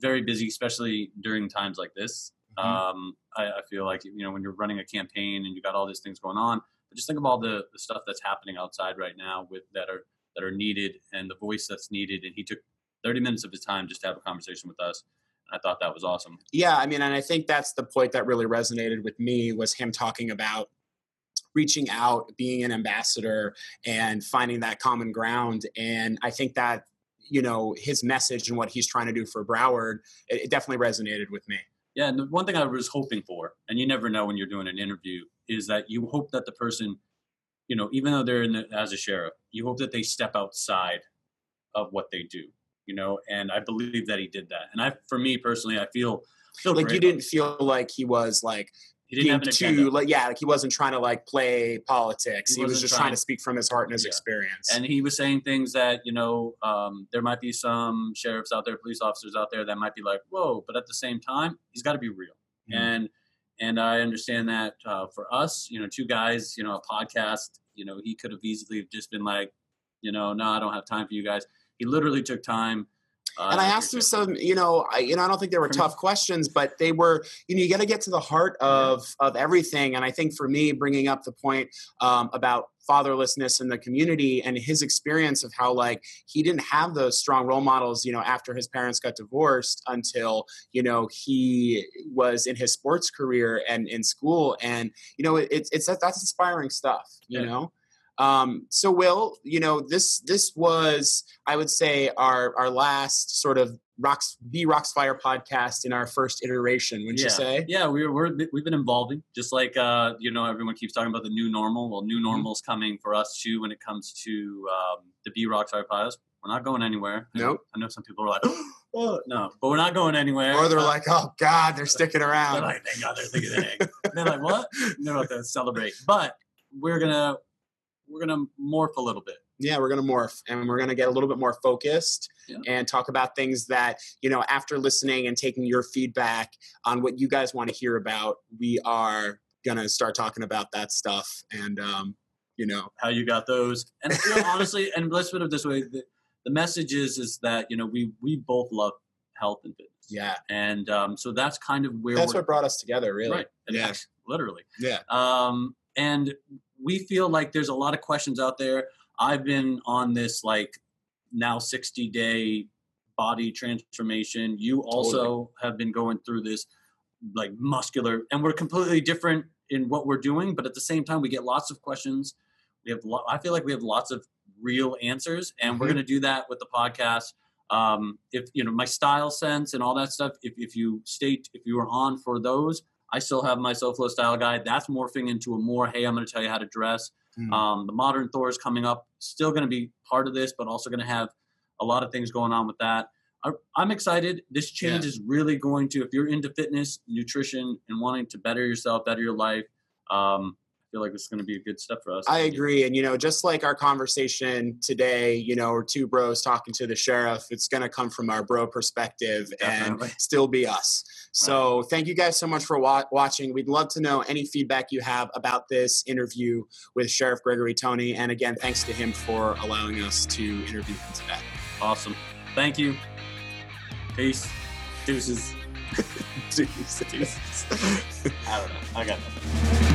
Very 0.00 0.22
busy, 0.22 0.48
especially 0.48 1.10
during 1.20 1.48
times 1.48 1.78
like 1.78 1.92
this. 1.94 2.32
Mm-hmm. 2.58 2.68
Um, 2.68 3.16
I, 3.36 3.44
I 3.44 3.60
feel 3.68 3.84
like 3.84 4.04
you 4.04 4.22
know 4.22 4.30
when 4.30 4.42
you're 4.42 4.52
running 4.52 4.78
a 4.78 4.84
campaign 4.84 5.46
and 5.46 5.54
you 5.56 5.62
got 5.62 5.74
all 5.74 5.86
these 5.86 6.00
things 6.00 6.18
going 6.18 6.36
on, 6.36 6.60
but 6.88 6.96
just 6.96 7.06
think 7.06 7.18
of 7.18 7.24
all 7.24 7.38
the, 7.38 7.64
the 7.72 7.78
stuff 7.78 8.02
that's 8.06 8.20
happening 8.22 8.56
outside 8.56 8.98
right 8.98 9.16
now 9.16 9.48
with 9.50 9.62
that 9.74 9.88
are 9.88 10.04
that 10.36 10.44
are 10.44 10.50
needed 10.50 10.96
and 11.12 11.30
the 11.30 11.36
voice 11.36 11.66
that's 11.68 11.90
needed. 11.90 12.24
And 12.24 12.32
he 12.34 12.42
took 12.42 12.58
30 13.04 13.20
minutes 13.20 13.44
of 13.44 13.50
his 13.50 13.60
time 13.60 13.88
just 13.88 14.00
to 14.02 14.06
have 14.08 14.16
a 14.16 14.20
conversation 14.20 14.68
with 14.68 14.80
us. 14.80 15.04
I 15.52 15.58
thought 15.58 15.78
that 15.80 15.92
was 15.92 16.04
awesome. 16.04 16.38
Yeah, 16.52 16.76
I 16.76 16.86
mean, 16.86 17.02
and 17.02 17.12
I 17.12 17.20
think 17.20 17.46
that's 17.46 17.74
the 17.74 17.82
point 17.82 18.12
that 18.12 18.26
really 18.26 18.46
resonated 18.46 19.02
with 19.02 19.18
me 19.20 19.52
was 19.52 19.74
him 19.74 19.92
talking 19.92 20.30
about 20.30 20.70
reaching 21.54 21.90
out, 21.90 22.32
being 22.38 22.64
an 22.64 22.72
ambassador, 22.72 23.54
and 23.84 24.24
finding 24.24 24.60
that 24.60 24.78
common 24.78 25.12
ground. 25.12 25.66
And 25.76 26.18
I 26.22 26.30
think 26.30 26.54
that 26.54 26.84
you 27.28 27.42
know 27.42 27.74
his 27.78 28.02
message 28.04 28.48
and 28.48 28.56
what 28.56 28.70
he's 28.70 28.86
trying 28.86 29.06
to 29.06 29.12
do 29.12 29.26
for 29.26 29.44
Broward, 29.44 29.98
it, 30.28 30.42
it 30.42 30.50
definitely 30.50 30.84
resonated 30.84 31.30
with 31.30 31.46
me. 31.48 31.58
Yeah, 31.94 32.08
and 32.08 32.18
the 32.18 32.24
one 32.26 32.46
thing 32.46 32.56
I 32.56 32.64
was 32.64 32.88
hoping 32.88 33.22
for, 33.22 33.52
and 33.68 33.78
you 33.78 33.86
never 33.86 34.08
know 34.08 34.24
when 34.24 34.36
you're 34.36 34.46
doing 34.46 34.66
an 34.66 34.78
interview, 34.78 35.24
is 35.48 35.66
that 35.66 35.90
you 35.90 36.06
hope 36.06 36.30
that 36.30 36.46
the 36.46 36.52
person, 36.52 36.96
you 37.68 37.76
know, 37.76 37.90
even 37.92 38.12
though 38.12 38.22
they're 38.22 38.42
in 38.42 38.52
the, 38.52 38.66
as 38.74 38.92
a 38.92 38.96
sheriff, 38.96 39.34
you 39.50 39.66
hope 39.66 39.78
that 39.78 39.92
they 39.92 40.02
step 40.02 40.34
outside 40.34 41.00
of 41.74 41.88
what 41.90 42.06
they 42.10 42.22
do, 42.22 42.44
you 42.86 42.94
know. 42.94 43.18
And 43.28 43.52
I 43.52 43.60
believe 43.60 44.06
that 44.06 44.18
he 44.18 44.26
did 44.26 44.48
that. 44.48 44.68
And 44.72 44.80
I, 44.80 44.94
for 45.06 45.18
me 45.18 45.36
personally, 45.36 45.78
I 45.78 45.86
feel, 45.92 46.22
feel 46.56 46.74
like 46.74 46.90
you 46.90 47.00
didn't 47.00 47.22
feel 47.22 47.56
like 47.60 47.90
he 47.90 48.04
was 48.04 48.42
like 48.42 48.70
he 49.12 49.22
didn't 49.22 49.44
have 49.44 49.54
too 49.54 49.90
like 49.90 50.08
yeah 50.08 50.28
like 50.28 50.38
he 50.38 50.44
wasn't 50.44 50.72
trying 50.72 50.92
to 50.92 50.98
like 50.98 51.26
play 51.26 51.78
politics 51.86 52.54
he, 52.54 52.62
he 52.62 52.64
was 52.64 52.80
just 52.80 52.94
trying, 52.94 53.04
trying, 53.04 53.12
to 53.12 53.16
speak 53.16 53.40
from 53.40 53.56
his 53.56 53.68
heart 53.68 53.88
and 53.88 53.92
his 53.92 54.04
yeah. 54.04 54.08
experience 54.08 54.74
and 54.74 54.84
he 54.84 55.02
was 55.02 55.16
saying 55.16 55.40
things 55.42 55.72
that 55.72 56.00
you 56.04 56.12
know 56.12 56.54
um, 56.62 57.06
there 57.12 57.22
might 57.22 57.40
be 57.40 57.52
some 57.52 58.12
sheriffs 58.16 58.52
out 58.52 58.64
there 58.64 58.76
police 58.76 59.00
officers 59.00 59.34
out 59.36 59.48
there 59.52 59.64
that 59.64 59.76
might 59.76 59.94
be 59.94 60.02
like 60.02 60.20
whoa 60.30 60.64
but 60.66 60.76
at 60.76 60.86
the 60.86 60.94
same 60.94 61.20
time 61.20 61.58
he's 61.72 61.82
got 61.82 61.92
to 61.92 61.98
be 61.98 62.08
real 62.08 62.34
mm-hmm. 62.70 62.78
and 62.78 63.08
and 63.60 63.78
I 63.78 64.00
understand 64.00 64.48
that 64.48 64.74
uh, 64.84 65.06
for 65.14 65.32
us, 65.32 65.68
you 65.70 65.80
know, 65.80 65.86
two 65.86 66.04
guys, 66.04 66.54
you 66.56 66.64
know, 66.64 66.76
a 66.76 66.82
podcast, 66.82 67.60
you 67.74 67.84
know, 67.84 68.00
he 68.02 68.14
could 68.14 68.32
have 68.32 68.40
easily 68.42 68.86
just 68.92 69.10
been 69.10 69.22
like, 69.22 69.52
you 70.00 70.10
know, 70.10 70.32
no, 70.32 70.50
I 70.50 70.58
don't 70.58 70.72
have 70.72 70.84
time 70.84 71.06
for 71.06 71.14
you 71.14 71.24
guys. 71.24 71.46
He 71.78 71.86
literally 71.86 72.22
took 72.22 72.42
time. 72.42 72.88
Uh, 73.38 73.48
and 73.52 73.60
I 73.60 73.66
asked 73.66 73.94
him 73.94 74.00
some, 74.00 74.34
you 74.34 74.54
know, 74.54 74.86
I, 74.90 74.98
you 74.98 75.16
know, 75.16 75.22
I 75.22 75.28
don't 75.28 75.38
think 75.38 75.52
they 75.52 75.58
were 75.58 75.68
tough 75.68 75.96
questions, 75.96 76.48
but 76.48 76.78
they 76.78 76.92
were, 76.92 77.24
you 77.48 77.56
know, 77.56 77.62
you 77.62 77.68
got 77.68 77.80
to 77.80 77.86
get 77.86 78.00
to 78.02 78.10
the 78.10 78.20
heart 78.20 78.56
of 78.60 79.04
of 79.20 79.36
everything. 79.36 79.94
And 79.94 80.04
I 80.04 80.10
think 80.10 80.36
for 80.36 80.48
me, 80.48 80.72
bringing 80.72 81.08
up 81.08 81.22
the 81.22 81.32
point 81.32 81.68
um, 82.00 82.30
about 82.32 82.66
fatherlessness 82.88 83.60
in 83.60 83.68
the 83.68 83.78
community 83.78 84.42
and 84.42 84.58
his 84.58 84.82
experience 84.82 85.44
of 85.44 85.52
how 85.56 85.72
like 85.72 86.02
he 86.26 86.42
didn't 86.42 86.62
have 86.62 86.94
those 86.94 87.18
strong 87.18 87.46
role 87.46 87.60
models 87.60 88.04
you 88.04 88.12
know 88.12 88.20
after 88.20 88.54
his 88.54 88.66
parents 88.66 88.98
got 88.98 89.14
divorced 89.14 89.82
until 89.86 90.44
you 90.72 90.82
know 90.82 91.08
he 91.12 91.86
was 92.12 92.46
in 92.46 92.56
his 92.56 92.72
sports 92.72 93.10
career 93.10 93.62
and 93.68 93.88
in 93.88 94.02
school 94.02 94.56
and 94.60 94.90
you 95.16 95.22
know 95.22 95.36
it's 95.36 95.70
it's 95.70 95.86
that's 95.86 96.20
inspiring 96.20 96.70
stuff 96.70 97.08
you 97.28 97.40
yeah. 97.40 97.46
know 97.46 97.72
um, 98.22 98.66
so 98.70 98.90
will 98.90 99.36
you 99.42 99.60
know 99.60 99.80
this 99.80 100.20
this 100.20 100.52
was 100.54 101.24
i 101.46 101.56
would 101.56 101.70
say 101.70 102.10
our 102.16 102.54
our 102.58 102.70
last 102.70 103.40
sort 103.40 103.58
of 103.58 103.78
Rocks 103.98 104.36
the 104.50 104.66
Rocks 104.66 104.92
Fire 104.92 105.14
podcast 105.14 105.84
in 105.84 105.92
our 105.92 106.06
first 106.06 106.42
iteration, 106.42 107.02
wouldn't 107.02 107.20
yeah. 107.20 107.24
you 107.24 107.30
say? 107.30 107.64
Yeah, 107.68 107.86
we're, 107.86 108.10
we're 108.10 108.30
we've 108.52 108.64
been 108.64 108.74
evolving, 108.74 109.22
just 109.34 109.52
like 109.52 109.76
uh, 109.76 110.14
you 110.18 110.32
know 110.32 110.44
everyone 110.44 110.74
keeps 110.74 110.92
talking 110.92 111.10
about 111.10 111.22
the 111.22 111.30
new 111.30 111.50
normal. 111.50 111.90
Well, 111.90 112.02
new 112.02 112.20
normal 112.20 112.52
is 112.52 112.60
mm-hmm. 112.62 112.72
coming 112.72 112.98
for 113.02 113.14
us 113.14 113.40
too 113.40 113.60
when 113.60 113.70
it 113.70 113.78
comes 113.80 114.12
to 114.24 114.68
um, 114.70 115.04
the 115.24 115.30
B 115.32 115.46
Rocks 115.46 115.70
Fire 115.70 115.84
podcast. 115.90 116.14
We're 116.42 116.52
not 116.52 116.64
going 116.64 116.82
anywhere. 116.82 117.28
Nope. 117.36 117.60
I 117.74 117.78
know 117.78 117.86
some 117.86 118.02
people 118.02 118.24
are 118.24 118.28
like, 118.28 118.42
oh, 118.96 119.20
no, 119.28 119.50
but 119.60 119.68
we're 119.68 119.76
not 119.76 119.94
going 119.94 120.16
anywhere. 120.16 120.56
Or 120.56 120.68
they're 120.68 120.80
Uh, 120.80 120.84
like, 120.84 121.04
oh 121.08 121.32
God, 121.38 121.76
they're 121.76 121.86
sticking 121.86 122.22
around 122.22 122.54
they're 122.54 122.62
like, 122.62 122.84
thank 122.84 123.00
God 123.00 123.16
they're 123.16 123.26
thinking 123.26 123.64
egg. 123.64 123.90
they're 124.14 124.24
like, 124.24 124.42
what? 124.42 124.66
They're 124.98 125.14
about 125.14 125.28
to 125.28 125.44
celebrate. 125.44 125.92
But 126.04 126.34
we're 126.76 126.98
gonna 126.98 127.36
we're 128.08 128.20
gonna 128.20 128.44
morph 128.60 128.96
a 128.96 129.00
little 129.00 129.22
bit. 129.22 129.36
yeah, 129.58 129.78
we're 129.78 129.88
gonna 129.88 130.02
morph 130.02 130.42
and 130.48 130.68
we're 130.68 130.78
gonna 130.78 130.94
get 130.94 131.08
a 131.08 131.10
little 131.10 131.28
bit 131.28 131.38
more 131.38 131.54
focused 131.62 132.28
Yeah. 132.48 132.58
and 132.66 132.88
talk 132.88 133.08
about 133.08 133.36
things 133.36 133.66
that 133.66 133.98
you 134.22 134.28
know 134.30 134.42
after 134.48 134.78
listening 134.78 135.26
and 135.26 135.36
taking 135.36 135.64
your 135.64 135.82
feedback 135.82 136.52
on 136.84 137.02
what 137.02 137.18
you 137.18 137.28
guys 137.28 137.54
want 137.54 137.68
to 137.70 137.74
hear 137.74 137.96
about. 137.96 138.36
We 138.58 138.80
are 138.84 139.40
gonna 139.64 139.88
start 139.88 140.14
talking 140.14 140.42
about 140.42 140.72
that 140.72 140.90
stuff 140.92 141.44
and 141.52 141.78
um, 141.78 142.16
you 142.56 142.66
know 142.66 142.88
how 142.98 143.08
you 143.08 143.24
got 143.24 143.46
those. 143.46 143.86
And 144.02 144.12
you 144.24 144.34
know, 144.36 144.42
honestly, 144.46 144.90
and 144.96 145.10
let's 145.12 145.30
put 145.30 145.42
it 145.42 145.50
this 145.50 145.64
way: 145.64 145.82
the, 145.82 146.02
the 146.44 146.50
message 146.50 146.92
is 146.92 147.18
is 147.18 147.38
that 147.42 147.66
you 147.70 147.76
know 147.76 147.86
we 147.86 148.12
we 148.20 148.36
both 148.36 148.68
love 148.72 148.92
health 149.34 149.60
and 149.64 149.74
fitness, 149.76 150.06
yeah, 150.10 150.36
and 150.50 150.90
um, 150.90 151.16
so 151.16 151.32
that's 151.32 151.56
kind 151.58 151.86
of 151.86 151.92
where 152.02 152.16
that's 152.16 152.34
what 152.34 152.46
brought 152.46 152.64
us 152.64 152.76
together, 152.78 153.14
really. 153.14 153.30
right. 153.36 153.46
Yeah. 153.70 153.86
actually, 153.88 154.10
literally. 154.26 154.62
Yeah. 154.80 154.98
Um, 155.08 155.74
and 155.96 156.34
we 156.82 157.00
feel 157.00 157.28
like 157.28 157.52
there's 157.52 157.68
a 157.68 157.74
lot 157.74 157.94
of 157.94 158.00
questions 158.00 158.40
out 158.40 158.58
there. 158.58 158.88
I've 159.18 159.44
been 159.44 159.80
on 159.86 160.14
this 160.14 160.42
like 160.44 160.78
now 161.32 161.58
60 161.58 162.08
day 162.08 162.66
body 163.16 163.52
transformation. 163.52 164.56
You 164.58 164.80
also 164.82 165.50
have 165.60 165.76
been 165.76 165.92
going 165.92 166.18
through 166.24 166.42
this 166.42 166.66
like 167.34 167.52
muscular, 167.58 168.22
and 168.32 168.42
we're 168.42 168.52
completely 168.52 169.00
different 169.00 169.44
in 169.70 169.88
what 169.88 170.06
we're 170.06 170.18
doing, 170.18 170.54
but 170.54 170.66
at 170.66 170.74
the 170.74 170.80
same 170.80 171.04
time, 171.04 171.20
we 171.20 171.28
get 171.28 171.44
lots 171.44 171.70
of 171.70 171.80
questions. 171.80 172.34
We 172.84 172.90
have, 172.90 173.00
lo- 173.04 173.22
I 173.28 173.38
feel 173.38 173.52
like 173.52 173.64
we 173.64 173.72
have 173.72 173.82
lots 173.82 174.10
of 174.10 174.26
real 174.60 174.96
answers, 175.02 175.52
and 175.60 175.78
we're 175.78 175.86
Mhm. 175.86 175.90
going 175.90 175.96
to 176.06 176.12
do 176.14 176.20
that 176.20 176.46
with 176.48 176.58
the 176.58 176.66
podcast. 176.74 177.32
Um, 177.70 178.18
if 178.32 178.50
you 178.54 178.64
know 178.64 178.72
my 178.72 178.84
style 178.84 179.30
sense 179.30 179.72
and 179.72 179.82
all 179.82 179.94
that 179.94 180.12
stuff, 180.12 180.32
if, 180.42 180.52
if 180.58 180.74
you 180.76 181.00
state 181.04 181.48
if 181.54 181.62
you 181.64 181.76
were 181.76 181.88
on 181.88 182.18
for 182.18 182.38
those, 182.40 182.82
I 183.12 183.18
still 183.18 183.42
have 183.42 183.58
my 183.58 183.72
SoFlo 183.72 184.08
style 184.08 184.36
guide. 184.36 184.62
That's 184.64 184.86
morphing 184.86 185.28
into 185.28 185.54
a 185.54 185.58
more, 185.58 185.86
hey, 185.86 186.04
I'm 186.04 186.14
going 186.14 186.26
to 186.26 186.32
tell 186.32 186.42
you 186.42 186.48
how 186.48 186.58
to 186.58 186.66
dress. 186.66 187.10
Mm. 187.38 187.52
Um, 187.52 187.86
the 187.86 187.92
modern 187.92 188.28
Thor 188.28 188.48
is 188.48 188.58
coming 188.58 188.84
up, 188.84 189.06
still 189.18 189.50
going 189.50 189.62
to 189.62 189.68
be 189.68 189.90
part 190.08 190.26
of 190.26 190.34
this, 190.34 190.52
but 190.56 190.66
also 190.66 190.90
going 190.90 191.00
to 191.00 191.06
have 191.06 191.28
a 191.80 191.84
lot 191.84 192.02
of 192.02 192.10
things 192.12 192.30
going 192.30 192.52
on 192.52 192.66
with 192.66 192.76
that. 192.78 193.08
I, 193.44 193.50
I'm 193.76 193.90
excited. 193.90 194.42
This 194.50 194.70
change 194.70 195.04
Yeah. 195.04 195.08
is 195.08 195.20
really 195.26 195.56
going 195.56 195.88
to, 195.90 196.02
if 196.02 196.08
you're 196.12 196.28
into 196.28 196.52
fitness, 196.56 197.00
nutrition, 197.08 197.78
and 197.88 198.00
wanting 198.00 198.26
to 198.30 198.38
better 198.38 198.64
yourself, 198.64 199.04
better 199.04 199.20
your 199.20 199.36
life, 199.36 199.64
um, 200.10 200.56
feel 200.92 201.00
like 201.00 201.12
it's 201.14 201.26
going 201.26 201.38
to 201.38 201.44
be 201.44 201.56
a 201.56 201.62
good 201.62 201.80
step 201.80 201.98
for 202.04 202.12
us. 202.12 202.24
I 202.28 202.40
agree. 202.40 202.84
And, 202.84 202.94
you 202.94 203.02
know, 203.02 203.16
just 203.16 203.42
like 203.42 203.64
our 203.64 203.74
conversation 203.74 204.78
today, 204.80 205.34
you 205.34 205.56
know, 205.56 205.72
we're 205.72 205.82
two 205.82 206.06
bros 206.06 206.42
talking 206.42 206.72
to 206.74 206.86
the 206.86 206.94
sheriff, 206.94 207.46
it's 207.50 207.66
going 207.66 207.82
to 207.82 207.88
come 207.88 208.10
from 208.10 208.30
our 208.30 208.44
bro 208.44 208.66
perspective 208.66 209.50
Definitely. 209.58 210.08
and 210.08 210.14
still 210.18 210.46
be 210.46 210.66
us. 210.66 211.02
So 211.32 211.82
thank 211.84 212.06
you 212.06 212.14
guys 212.14 212.38
so 212.38 212.46
much 212.46 212.64
for 212.64 212.78
wa- 212.78 213.04
watching. 213.10 213.54
We'd 213.54 213.68
love 213.68 213.88
to 213.90 214.00
know 214.00 214.20
any 214.22 214.44
feedback 214.44 214.92
you 214.92 215.00
have 215.00 215.30
about 215.34 215.66
this 215.68 216.04
interview 216.06 216.62
with 216.94 217.10
Sheriff 217.10 217.42
Gregory 217.42 217.74
Tony. 217.74 218.14
And 218.14 218.30
again, 218.30 218.54
thanks 218.54 218.84
to 218.84 218.92
him 218.92 219.12
for 219.12 219.56
allowing 219.62 220.02
us 220.02 220.26
to 220.26 220.44
interview 220.66 220.94
him 220.94 221.12
today. 221.14 221.40
Awesome. 221.80 222.14
Thank 222.54 222.78
you. 222.78 222.94
Peace. 224.14 224.46
Deuces. 225.06 225.54
Deuces. 226.50 227.66
I 228.46 228.58
don't 228.58 228.68
know. 228.68 228.74
I 228.94 229.04
got 229.06 229.18
that. 229.18 229.91